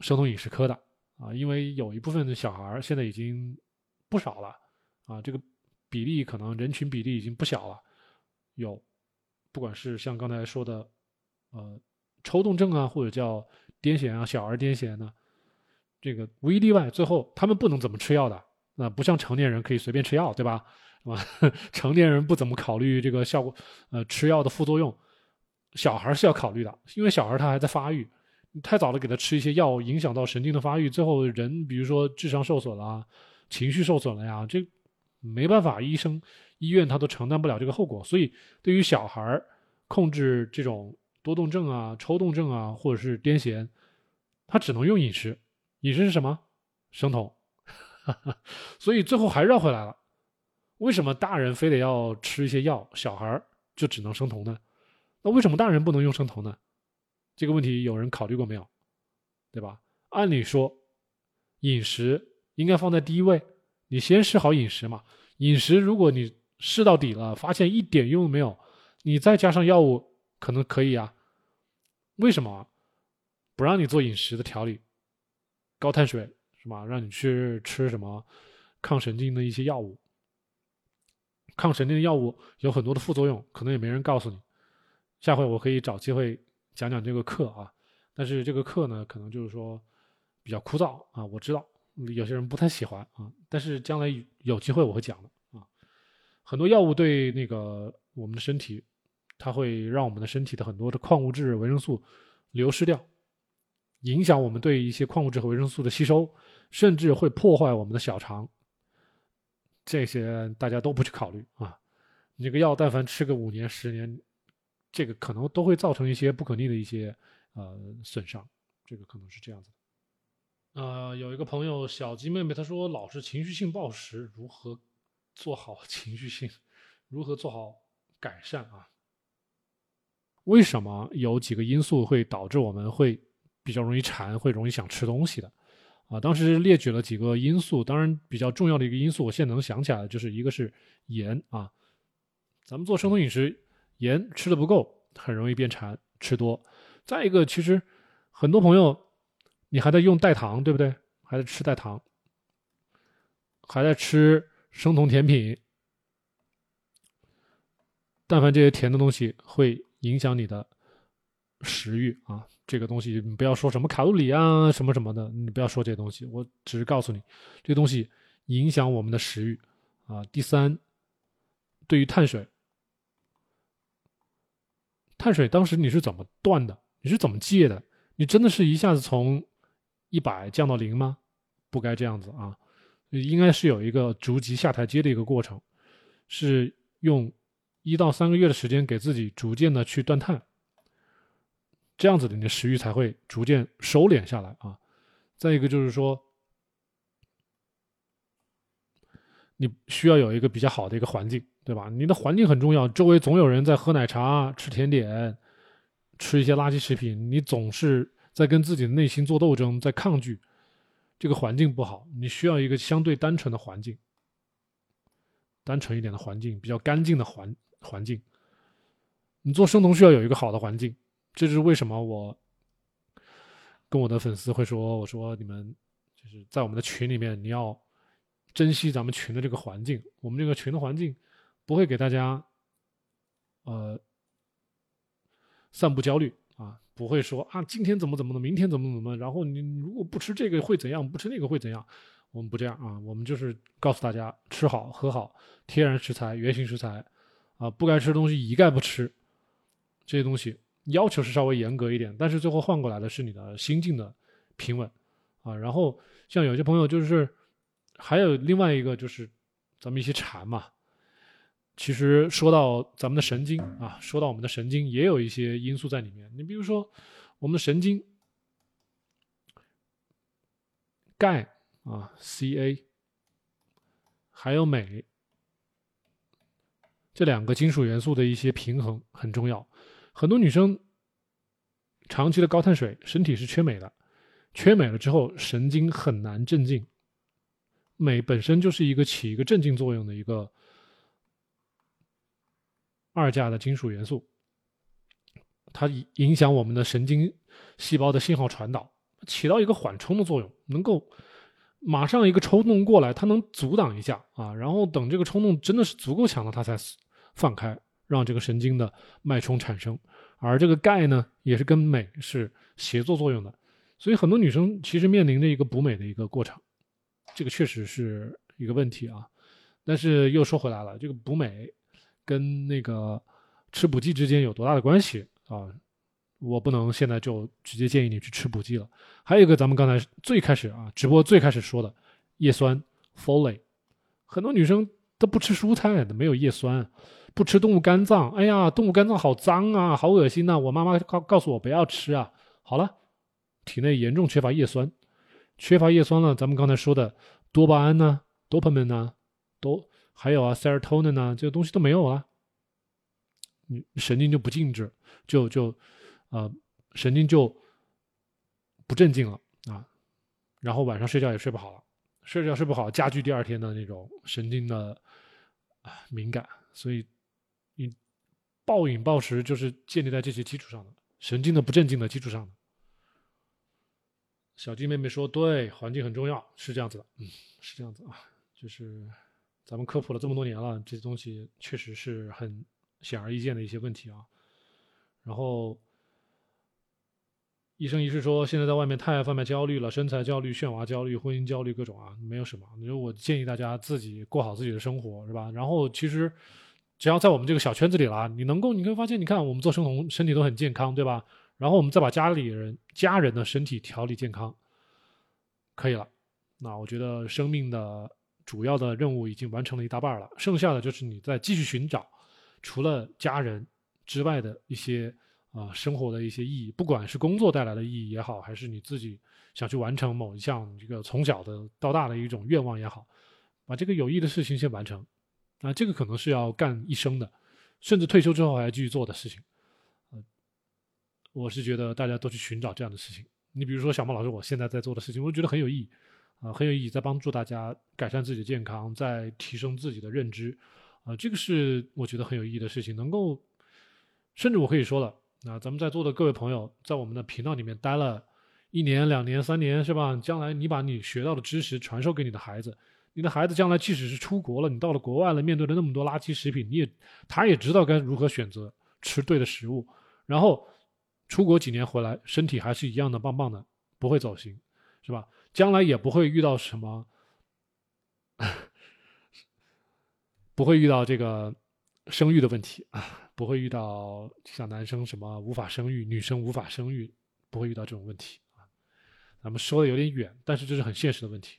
[0.00, 0.74] 生酮饮食科的
[1.18, 3.56] 啊，因为有一部分的小孩现在已经
[4.08, 4.48] 不少了
[5.04, 5.40] 啊，这个
[5.96, 7.80] 比例可能人群比例已经不小了，
[8.56, 8.82] 有。
[9.50, 10.86] 不管是像刚才说的，
[11.52, 11.80] 呃，
[12.22, 13.38] 抽动症啊，或者叫
[13.80, 15.10] 癫痫啊，小儿癫痫呢，
[15.98, 18.44] 这个无一例外，最后他们不能怎么吃药的，
[18.74, 20.62] 那不像成年人可以随便吃药，对吧？
[21.04, 21.16] 啊，
[21.72, 23.54] 成年人不怎么考虑这个效果，
[23.88, 24.94] 呃，吃药的副作用，
[25.72, 28.06] 小孩是要考虑的，因为小孩他还在发育，
[28.62, 33.06] 太早的给他吃一些药，影响到神经的发育，最后人比如说智商受损了，
[33.48, 34.60] 情绪受损了呀，这
[35.34, 36.20] 没办法，医生。
[36.58, 39.42] 医院他都承担不了这个后果，所以对于小孩
[39.88, 43.68] 控制这种多动症啊、抽动症啊，或者是癫痫，
[44.46, 45.38] 他只能用饮食。
[45.80, 46.38] 饮食是什么？
[46.90, 47.34] 生酮。
[48.78, 49.96] 所以最后还绕回来了。
[50.78, 53.42] 为什么大人非得要吃一些药，小孩
[53.74, 54.58] 就只能生酮呢？
[55.22, 56.56] 那为什么大人不能用生酮呢？
[57.34, 58.66] 这个问题有人考虑过没有？
[59.52, 59.80] 对吧？
[60.08, 60.74] 按理说，
[61.60, 63.42] 饮食应该放在第一位，
[63.88, 65.04] 你先试好饮食嘛。
[65.38, 68.58] 饮食如果你试到底了，发现一点用都没有，
[69.02, 71.14] 你再加上药物可能可以啊？
[72.16, 72.66] 为什么
[73.54, 74.80] 不让你做饮食的调理？
[75.78, 76.84] 高碳水是吧？
[76.86, 78.26] 让你去吃什么
[78.80, 79.98] 抗神经的一些药物？
[81.54, 84.40] 抗神经的药物有很多的副作用，可能也没人告诉你。
[85.20, 86.42] 下回我可以找机会
[86.74, 87.70] 讲讲这个课啊。
[88.14, 89.78] 但是这个课呢，可能就是说
[90.42, 91.62] 比较枯燥啊，我知道
[92.14, 93.30] 有些人不太喜欢啊。
[93.48, 94.06] 但是将来
[94.38, 95.66] 有机会我会讲的啊。
[96.42, 98.82] 很多药物对那个我们的身体，
[99.38, 102.02] 它会让我们的身体的很多的矿物质、维生素
[102.50, 103.04] 流失掉，
[104.00, 106.32] 影响我们对一些矿物质和维生素的吸收，
[106.70, 108.48] 甚至会破坏我们的小肠。
[109.84, 111.78] 这些大家都不去考虑啊！
[112.34, 114.20] 你这个药，但凡吃个五年、十年，
[114.90, 117.14] 这个可能都会造成一些不可逆的一些
[117.52, 118.44] 呃损伤。
[118.84, 119.70] 这个可能是这样子。
[120.76, 124.78] 呃，有一个朋友小鸡妹妹，她说老是情绪性暴食，如何？
[125.34, 126.50] 做好 情绪性，
[127.08, 127.74] 如何做好
[128.20, 128.88] 改善啊？
[130.44, 133.18] 为什么有几个因素会导致我们会
[133.62, 135.50] 比较容易馋，会容易想吃东西的？
[136.08, 140.70] 啊，当时列举了几个因素，当然比较重要的一个因素，我现在能想起来的就是一个是
[141.06, 141.72] 盐啊，
[142.66, 143.66] 咱们做生酮饮食，
[143.96, 146.62] 盐吃的不够，很容易变馋，吃多。
[147.06, 147.80] 再一个，其实
[148.30, 149.05] 很多朋友
[149.68, 150.94] 你还在用代糖，对不对？
[151.22, 152.00] 还在吃代糖，
[153.62, 154.48] 还在吃。
[154.72, 155.56] 生酮甜品，
[158.26, 160.68] 但凡这些甜的东西会影响你的
[161.62, 162.46] 食欲啊！
[162.66, 166.26] 这个东西你不要说什么卡路里啊，什么什么的，你不要说这些东西。
[166.26, 167.22] 我只是告诉你，
[167.62, 168.06] 这东西
[168.48, 169.58] 影响我们的食欲
[170.04, 170.22] 啊。
[170.24, 170.78] 第三，
[171.86, 172.46] 对于碳水，
[175.16, 176.78] 碳水当时你是怎么断的？
[177.00, 177.82] 你是怎么戒的？
[178.16, 179.42] 你真的是一下子从
[180.16, 181.18] 一百降到零吗？
[181.68, 182.56] 不该这样子啊！
[183.10, 185.60] 应该是有一个逐级下台阶的一个过程，
[186.26, 187.30] 是用
[187.82, 190.40] 一到三个月的时间给自己逐渐的去断碳，
[191.98, 194.78] 这样子的你的食欲才会逐渐收敛下来啊。
[195.36, 196.18] 再一个就是说，
[199.58, 201.90] 你需要有一个比较好的一个环境，对吧？
[201.90, 205.36] 你的环境很重要，周围总有人在喝奶茶、吃甜点、
[206.18, 210.38] 吃一些垃圾食品，你总是在跟自己的内心做斗争，在抗拒。
[211.18, 213.96] 这个环境不好，你需要一个相对单纯的环境，
[215.64, 218.20] 单纯一点的环境，比较干净的环环境。
[219.40, 220.94] 你做生酮需要有一个好的环境，
[221.32, 222.38] 这就是为什么我
[223.88, 225.74] 跟我的粉丝会说，我说你们
[226.14, 227.74] 就是在我们的群里面，你要
[228.52, 231.16] 珍惜咱们群的这个环境，我们这个群的环境
[231.64, 232.44] 不会给大家
[233.62, 233.98] 呃
[235.72, 236.34] 散布焦虑。
[236.56, 241.84] 啊，不会说啊，今天怎么怎么的，明天怎么怎么，然后你如果不吃这个会怎样，不吃那个会怎样？
[242.32, 245.34] 我们不这样啊，我们就是告诉大家吃好喝好，
[245.66, 247.02] 天然食材、原形食材，
[247.56, 249.10] 啊，不该吃的东西一概不吃。
[250.04, 254.14] 这些东西要求是稍微严格一点，但是最后换过来的是你的心境的
[254.56, 254.90] 平稳
[255.42, 255.56] 啊。
[255.56, 255.98] 然后
[256.28, 257.28] 像有些朋友就是，
[257.96, 259.30] 还有另外一个就是
[259.80, 260.64] 咱们一些馋嘛。
[261.76, 266.30] 其实说到咱们的神经啊，说到我们的神经，也有一些因素在里面。
[266.34, 266.90] 你比如说，
[267.38, 268.02] 我们的神经，
[271.18, 271.42] 钙
[271.84, 272.82] 啊，Ca，
[274.30, 275.04] 还有镁，
[277.12, 279.68] 这两个金属元素的一些平衡很重要。
[280.12, 280.78] 很多女生
[282.08, 283.92] 长期的高碳水，身体是缺镁的，
[284.54, 286.86] 缺镁了之后，神经很难镇静。
[287.96, 290.50] 镁本身就是一个起一个镇静作用的一个
[293.16, 294.28] 二价的金属元素，
[295.72, 297.32] 它影响我们的神经
[297.78, 298.92] 细胞的信号传导，
[299.26, 301.08] 起到一个缓冲的作用，能够
[301.80, 306.76] 马上一个冲动过来，它能阻挡一下啊，然后等这个冲动真的是足够强了，它才
[307.34, 307.76] 放开。
[308.08, 308.92] 让这个神经的
[309.22, 309.98] 脉冲产生，
[310.38, 313.52] 而这个钙呢，也是跟镁是协作作用的，
[313.98, 316.56] 所以很多女生其实面临着一个补镁的一个过程，
[317.34, 319.26] 这个确实是一个问题啊。
[319.84, 321.68] 但是又说回来了，这个补镁
[322.26, 323.18] 跟那个
[323.72, 325.72] 吃补剂之间有多大的关系啊？
[326.38, 328.86] 我不能现在就直接建议你去吃补剂了。
[329.22, 331.94] 还有一个，咱们刚才最开始啊，直播最开始说的
[332.36, 332.82] 叶酸
[333.18, 333.60] folate，
[334.26, 336.90] 很多女生都不吃蔬菜的，没有叶酸。
[337.34, 340.58] 不吃动物肝脏，哎呀，动物肝脏好脏啊，好恶心呐！
[340.58, 342.32] 我妈妈告告诉我不要吃啊。
[342.62, 342.96] 好了，
[343.66, 344.90] 体内严重缺乏叶酸，
[345.58, 347.14] 缺乏叶酸了，咱们刚才说的
[347.52, 349.12] 多巴胺呢、多巴胺呢，
[349.60, 349.84] 都
[350.16, 352.26] 还有啊，serotonin 呢，这个东西都没有了，
[353.66, 354.90] 你神经就不静止，
[355.26, 355.78] 就就
[356.30, 356.50] 呃，
[356.94, 357.54] 神经就
[358.86, 359.40] 不镇静了
[359.70, 359.86] 啊，
[360.60, 361.84] 然后晚上睡觉也睡不好了，
[362.22, 365.00] 睡觉睡不好，加剧第二天的那种神经的
[365.82, 367.06] 啊敏感，所以。
[367.78, 367.94] 你
[368.64, 372.52] 暴饮暴食就是建立在这些基础上的，神经的不镇静的基础上的。
[374.56, 377.26] 小鸡妹妹说：“对，环境很重要，是这样子的，嗯，
[377.60, 378.16] 是这样子啊，
[378.54, 379.06] 就是
[379.66, 382.64] 咱们科普了这么多年了，这些东西确实是很
[383.02, 384.24] 显而易见的一些问题啊。
[385.22, 385.78] 然后，
[387.76, 392.66] 一生一世说现在在外面太贩卖焦虑了，身材焦虑、炫娃焦虑、婚姻焦虑，各种啊，没有什么。
[392.78, 395.50] 你说我建议大家自己过好自己的生活，是吧？
[395.50, 396.32] 然后其实。
[396.98, 401.22] 只要在我们这个小圈子里了，你能够，你会发现，你看我们做生酮，身体都很健康，对吧？
[401.58, 404.56] 然后我们再把家里人、家人的身体调理健康，
[405.74, 406.08] 可以了。
[406.56, 408.10] 那我觉得生命的
[408.46, 412.08] 主要的任务已经完成了一大半了，剩下的就是你在继续寻找
[412.62, 413.66] 除了家人
[414.06, 415.14] 之外的一些
[415.50, 419.20] 啊生活的一些意义，不管是工作带来的意义也好，还是你自己
[419.54, 423.06] 想去完成某一项这个从小的到大的一种愿望也好，
[423.66, 425.04] 把这个有益的事情先完成。
[425.62, 427.32] 啊，这个可能是要干一生的，
[427.80, 429.40] 甚至退休之后还要继续做的事情。
[430.10, 430.22] 呃，
[431.32, 433.24] 我是觉得大家都去寻找这样的事情。
[433.52, 435.88] 你比如说小孟老师，我现在在做的事情，我觉得很有意义，
[436.40, 440.56] 啊，很有意义，在帮助大家改善自己的健康，在提升自己的认知，
[441.04, 442.94] 啊，这个是我觉得很有意义的事情。
[442.94, 443.40] 能够，
[444.34, 445.14] 甚至我可以说了，
[445.50, 448.22] 啊，咱们在座的各位朋友，在我们的频道里面待了
[448.70, 450.14] 一年、两年、三年，是吧？
[450.22, 452.76] 将来你把你学到的知识传授给你的孩子。
[453.14, 456.92] 你的孩子将来即使是出国了，你到了国外了，面对了那么多垃圾食品，你也
[457.26, 458.70] 他也知道该如何选择
[459.00, 459.88] 吃对的食物，
[460.26, 460.68] 然后
[461.26, 463.64] 出国几年回来，身体还是一样的棒棒的，
[463.98, 464.54] 不会走形，
[465.00, 465.24] 是吧？
[465.56, 467.06] 将来也不会遇到什么，
[470.54, 471.56] 不会遇到这个
[472.08, 477.10] 生育的问题啊，不会遇到像男生什么无法生育，女生无法生育，
[477.48, 478.68] 不会遇到这种问题啊。
[479.40, 481.58] 咱们说的有点远，但是这是很现实的问题。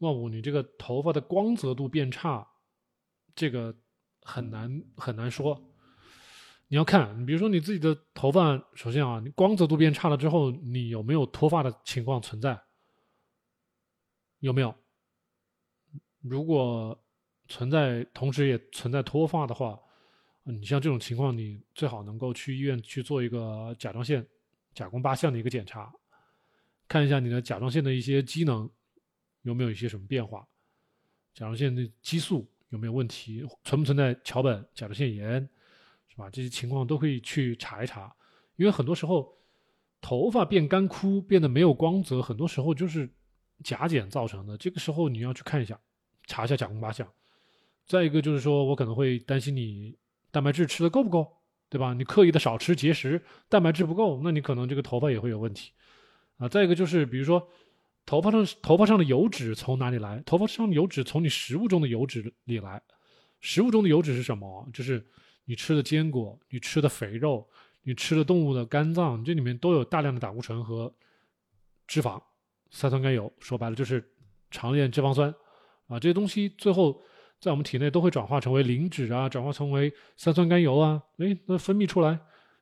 [0.00, 2.46] 万五，你这个头发的光泽度变差，
[3.34, 3.74] 这个
[4.20, 5.69] 很难很难说。
[6.72, 12.56] 你要看，你比如说你自己的头发，首先啊，你光泽度变差了之后，你有没有脱发的情况存在？
[14.38, 14.72] 有没有？
[16.20, 16.96] 如果
[17.48, 19.76] 存在，同时也存在脱发的话，
[20.44, 24.24] 你像这种情况，你最好能够去医院去做一个甲状腺、
[24.72, 25.92] 甲功八项的一个检查，
[26.86, 28.70] 看一下你的甲状腺的一些机能。
[29.42, 30.46] 有没有一些什么变化？
[31.32, 33.42] 甲状腺的激素有没有问题？
[33.64, 35.48] 存不存在桥本、甲状腺炎，
[36.20, 36.28] 吧？
[36.30, 38.14] 这些情况都可以去查一查。
[38.56, 39.34] 因为很多时候
[40.00, 43.10] 头发变干枯、变得没有光泽，很多时候就是
[43.64, 44.56] 甲减造成的。
[44.56, 45.80] 这个时候你要去看一下，
[46.26, 47.08] 查一下甲功八项。
[47.86, 49.96] 再一个就是说我可能会担心你
[50.30, 51.26] 蛋白质吃的够不够，
[51.68, 51.94] 对吧？
[51.94, 55.72] 你刻意的少吃节食，蛋白质不够，那你可能这个头发也会有问题
[56.36, 56.48] 啊。
[56.48, 57.48] 再一个就是比如说。
[58.06, 60.20] 头发上头发上的油脂从哪里来？
[60.26, 62.82] 头发上的油脂从你食物中的油脂里来。
[63.40, 64.68] 食物中的油脂是什么？
[64.72, 65.06] 就是
[65.50, 67.44] 你吃的坚果、你吃的肥肉、
[67.82, 70.94] 你吃的动物的肝脏，这里面都有大量的胆固醇和
[71.88, 72.22] 脂肪、
[72.70, 73.32] 三酸甘油。
[73.40, 74.12] 说白了就是
[74.48, 75.34] 长链脂肪酸
[75.88, 77.02] 啊，这些东西最后
[77.40, 81.02] 在我们体内都会转化成为磷脂啊，转化成为三酸甘油啊。
[81.18, 82.16] 哎，那分泌出来，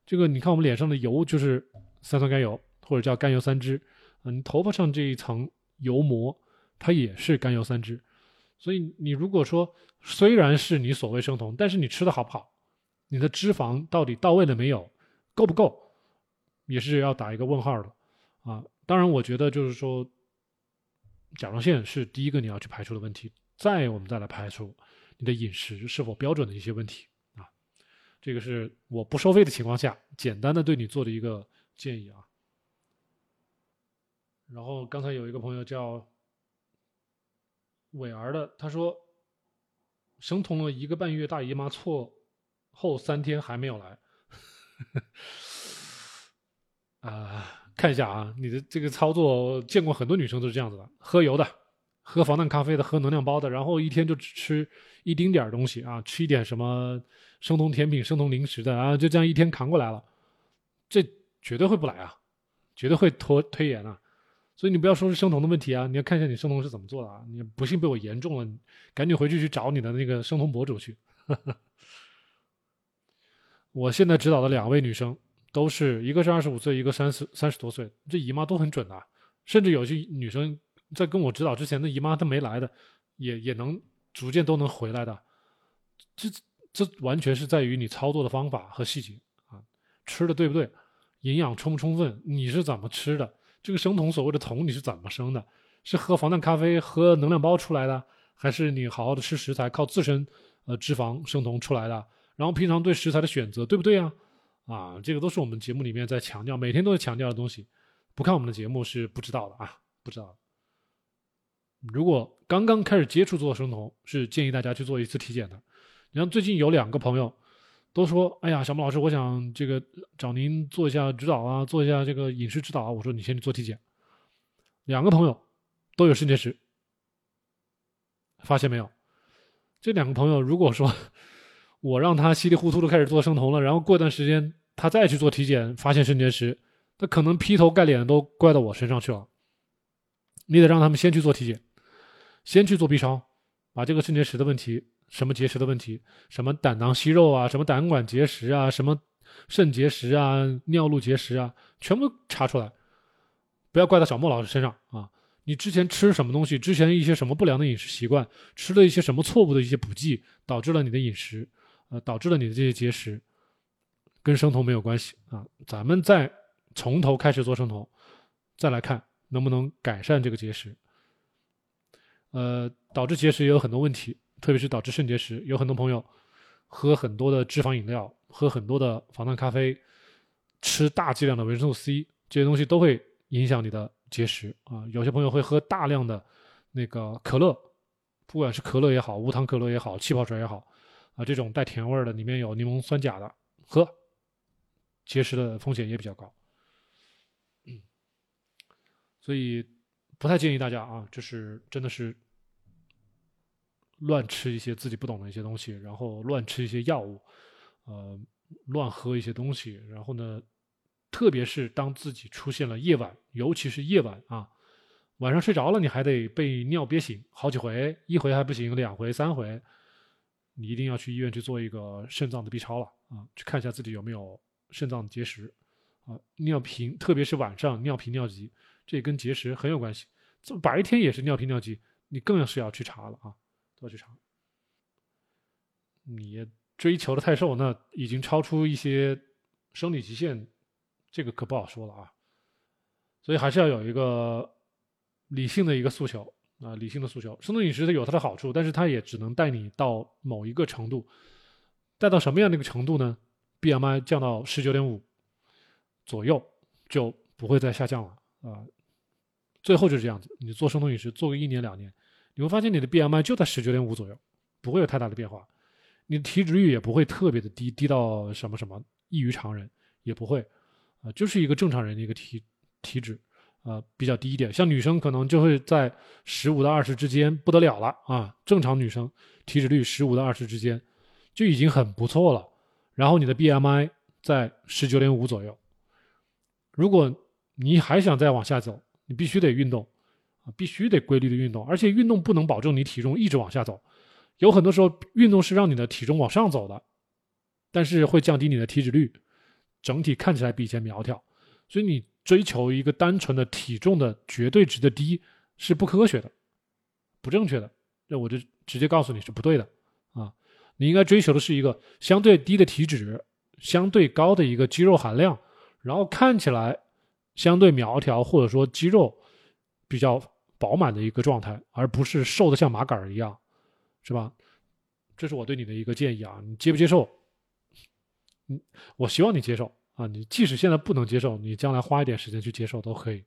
[0.06, 1.62] 这个你看我们脸上的油就是
[2.00, 3.78] 三酸甘油，或者叫甘油三酯。
[4.22, 5.46] 嗯，头发上这一层
[5.80, 6.34] 油膜，
[6.78, 8.00] 它也是甘油三酯，
[8.56, 9.70] 所以你如果说
[10.00, 12.50] 虽然是你所谓生酮，但是你吃的好不好，
[13.08, 14.90] 你的脂肪到底到位了没有，
[15.34, 15.94] 够不够，
[16.66, 17.92] 也是要打一个问号的
[18.42, 18.64] 啊。
[18.86, 20.08] 当然，我觉得就是说，
[21.36, 24.74] 甲状腺是第一个你要去排除的问题，再我们再来排除
[25.18, 27.44] 你的饮食是否标准的一些问题啊。
[28.20, 31.46] 这个是我不收费的情况下，简单的对你做的一个
[31.76, 32.24] 建议啊。
[34.50, 36.06] 然后刚才有一个朋友叫
[37.90, 38.96] 伟儿的，他说
[40.18, 42.10] 生酮了一个半月，大姨妈错
[42.78, 43.98] 后三天还没有来，
[47.00, 47.54] 啊。
[47.78, 51.46] 看一下啊，你的这个操作，见过很多女生都是这样子的：喝油的，
[52.02, 54.68] 喝防弹咖啡的，喝能量包的，然后一天就只吃
[55.04, 57.00] 一丁点儿东西啊，吃一点什么
[57.38, 60.02] 生酮甜品、生酮零食的啊，就这样一天扛过来了，
[60.88, 61.08] 这
[61.40, 62.12] 绝对会不来啊，
[62.74, 63.96] 绝对会拖推延啊。
[64.56, 67.22] 所以你不要说是生酮的问题啊，你要看一下你生酮是怎么做的啊。
[67.28, 68.52] 你不信被我言中了，
[68.92, 70.96] 赶紧回去去找你的那个生酮博主去。
[73.78, 75.16] 我现在指导的两位女生。
[75.50, 79.02] 都是一个是二十五岁，一个三十三十多岁，这姨妈都很准的，
[79.46, 80.56] 甚至有些女生
[80.94, 82.70] 在跟我指导之前，的姨妈都没来的，
[83.16, 83.80] 也也能
[84.12, 85.18] 逐渐都能回来的。
[86.14, 86.28] 这
[86.70, 89.56] 这完全是在于你操作的方法和细节啊，
[90.04, 90.70] 吃的对不对，
[91.22, 95.42] 营养充不充分，你是怎么吃的，这个生酮所谓的酮你是怎么生的，
[95.82, 98.04] 是喝防弹咖啡、喝能量包出来的，
[98.34, 100.26] 还是你好好的吃食材，靠自身
[100.66, 102.06] 呃脂肪生酮出来的？
[102.38, 104.12] 然后平常对食材的选择对不对啊？
[104.66, 107.66] 啊，这个都是我们节目里面在强调，每天都在强调的东西。
[108.14, 110.38] 不看我们的节目是不知道的啊，不知道。
[111.80, 115.60] 如果刚刚开始接触做生酮，是建议大家去做一次体检的。
[116.12, 117.36] 你像最近有两个朋友
[117.92, 119.82] 都说：“哎呀，小木老师，我想这个
[120.16, 123.76] 找您做一下指导啊，做一下这个饮食指导啊。”我说：“你先去做体检。”
[124.86, 125.44] 两个朋友
[125.96, 126.56] 都有肾结石，
[128.44, 128.88] 发现没有？
[129.80, 130.94] 这两个朋友如果说
[131.80, 134.54] 我让他稀里糊涂的开始做生酮了，然后过段时间。
[134.80, 136.56] 他再去做体检，发现肾结石，
[136.96, 139.26] 他可能劈头盖脸都怪到我身上去了。
[140.46, 141.60] 你得让他们先去做体检，
[142.44, 143.20] 先去做 B 超，
[143.72, 148.96] 把这个肾结石的问题、什么结石的问题、什么胆囊息肉啊、什么胆管结石啊、什么
[149.48, 152.70] 肾结石啊、尿路结石啊，全部查出来，
[153.72, 155.10] 不要怪到小莫老师身上啊！
[155.42, 156.56] 你之前吃什么东西？
[156.56, 158.24] 之前一些什么不良的饮食习惯，
[158.54, 161.48] 吃了一些什么错误的一些补剂，导致了你的饮食，
[161.88, 163.20] 呃，导致了你的这些结石。
[164.20, 166.30] 跟生酮没有关系啊，咱们再
[166.74, 167.88] 从头开始做生酮，
[168.58, 170.76] 再来看能不能改善这个结石。
[172.32, 176.04] 呃，导致结石也有很多问题，特别是导致肾结石，有很多朋友
[176.66, 179.74] 喝很多的脂肪饮料，喝很多的防弹咖啡，
[180.60, 184.84] 吃大剂量的维生素 C，这些东西都会影响你的结石啊。
[184.92, 186.22] 有些朋友会喝大量的
[186.72, 187.58] 那个可乐，
[188.26, 190.66] 不管是可乐也好，无糖可乐也好，气泡水也好，
[191.18, 193.34] 啊，这种带甜味的，里面有柠檬酸钾的，
[193.66, 193.86] 喝。
[195.04, 196.30] 结石的风险也比较高，
[197.64, 197.80] 嗯，
[199.18, 199.64] 所以
[200.18, 202.14] 不太建议大家啊，就是真的是
[204.00, 207.18] 乱吃一些自己不懂的一些东西，然后乱吃一些药物，
[207.84, 208.20] 呃，
[208.66, 210.42] 乱喝一些东西，然后呢，
[211.10, 214.46] 特别是当自己出现了夜晚，尤其是夜晚啊，
[215.16, 219.58] 晚上睡着了，你还得被尿憋醒好几回，一回还不行，两回、三回，
[220.58, 224.38] 你一定要去医院去做一个肾脏的 B 超了啊，去看一下自己有没有。
[224.70, 225.50] 肾脏结石，
[226.04, 228.52] 啊，尿频，特别是晚上尿频尿急，
[228.86, 230.04] 这跟结石很有关系。
[230.42, 233.32] 这白天也是尿频尿急，你更是要去查了啊，
[233.80, 234.14] 都要去查。
[236.02, 236.46] 你
[236.76, 239.18] 追求的太瘦，那已经超出一些
[239.72, 240.46] 生理极限，
[241.10, 242.12] 这个可不好说了啊。
[243.22, 244.54] 所以还是要有一个
[245.28, 247.38] 理性的一个诉求啊，理性的诉求。
[247.40, 251.06] 生酮饮食它有它的好处，但是它也只能带你到某一个程度，
[251.98, 253.16] 带到什么样的一个程度呢
[253.60, 255.02] ？BMI 降到十九点五
[256.04, 256.44] 左右
[256.88, 258.64] 就不会再下降了啊！
[259.62, 261.92] 最后就是这样子，你做生酮饮食做个一年两年，
[262.34, 264.18] 你会发现你的 BMI 就在十九点五左右，
[264.60, 265.46] 不会有太大的变化，
[266.06, 269.68] 你的体脂率也不会特别的低，低到什么什么异于常人
[270.04, 270.40] 也不会
[271.02, 272.42] 啊，就是一个正常人的一个体
[272.80, 273.18] 体脂
[273.68, 275.92] 呃比较低一点，像女生可能就会在
[276.24, 278.34] 十五到二十之间不得了了啊！
[278.46, 279.10] 正常女生
[279.44, 280.80] 体脂率十五到二十之间
[281.34, 282.48] 就已经很不错了。
[282.94, 283.90] 然后你的 BMI
[284.22, 285.56] 在十九点五左右，
[286.72, 287.14] 如果
[287.56, 289.86] 你还想再往下走，你必须得运动，
[290.44, 293.78] 啊，必须得规律的运动，而且运动不能保证你体重一直往下走，
[294.38, 296.82] 有很多时候运动是让你的体重往上走的，
[297.70, 299.12] 但是会降低你的体脂率，
[299.82, 301.22] 整体看起来比以前苗条，
[301.68, 305.18] 所以你追求一个单纯的体重的绝对值的低
[305.56, 306.30] 是不科学的，
[307.22, 307.72] 不正确的，
[308.06, 309.66] 那我就直接告诉你是不对的，
[310.12, 310.30] 啊。
[310.76, 313.24] 你应该追求的是一个相对低的体脂，
[313.56, 315.40] 相对高的一个肌肉含量，
[315.80, 316.78] 然后看起来
[317.34, 319.18] 相对苗条或者说肌肉
[319.88, 320.22] 比较
[320.58, 323.38] 饱满的一个状态，而不是瘦的像麻杆儿一样，
[324.02, 324.30] 是吧？
[325.16, 327.08] 这是我对你的一个建议啊，你接不接受？
[328.48, 328.60] 嗯，
[328.98, 333.24] 我希望你接受啊，你即使现在不能接受，你将来花一点时间去接受都可以。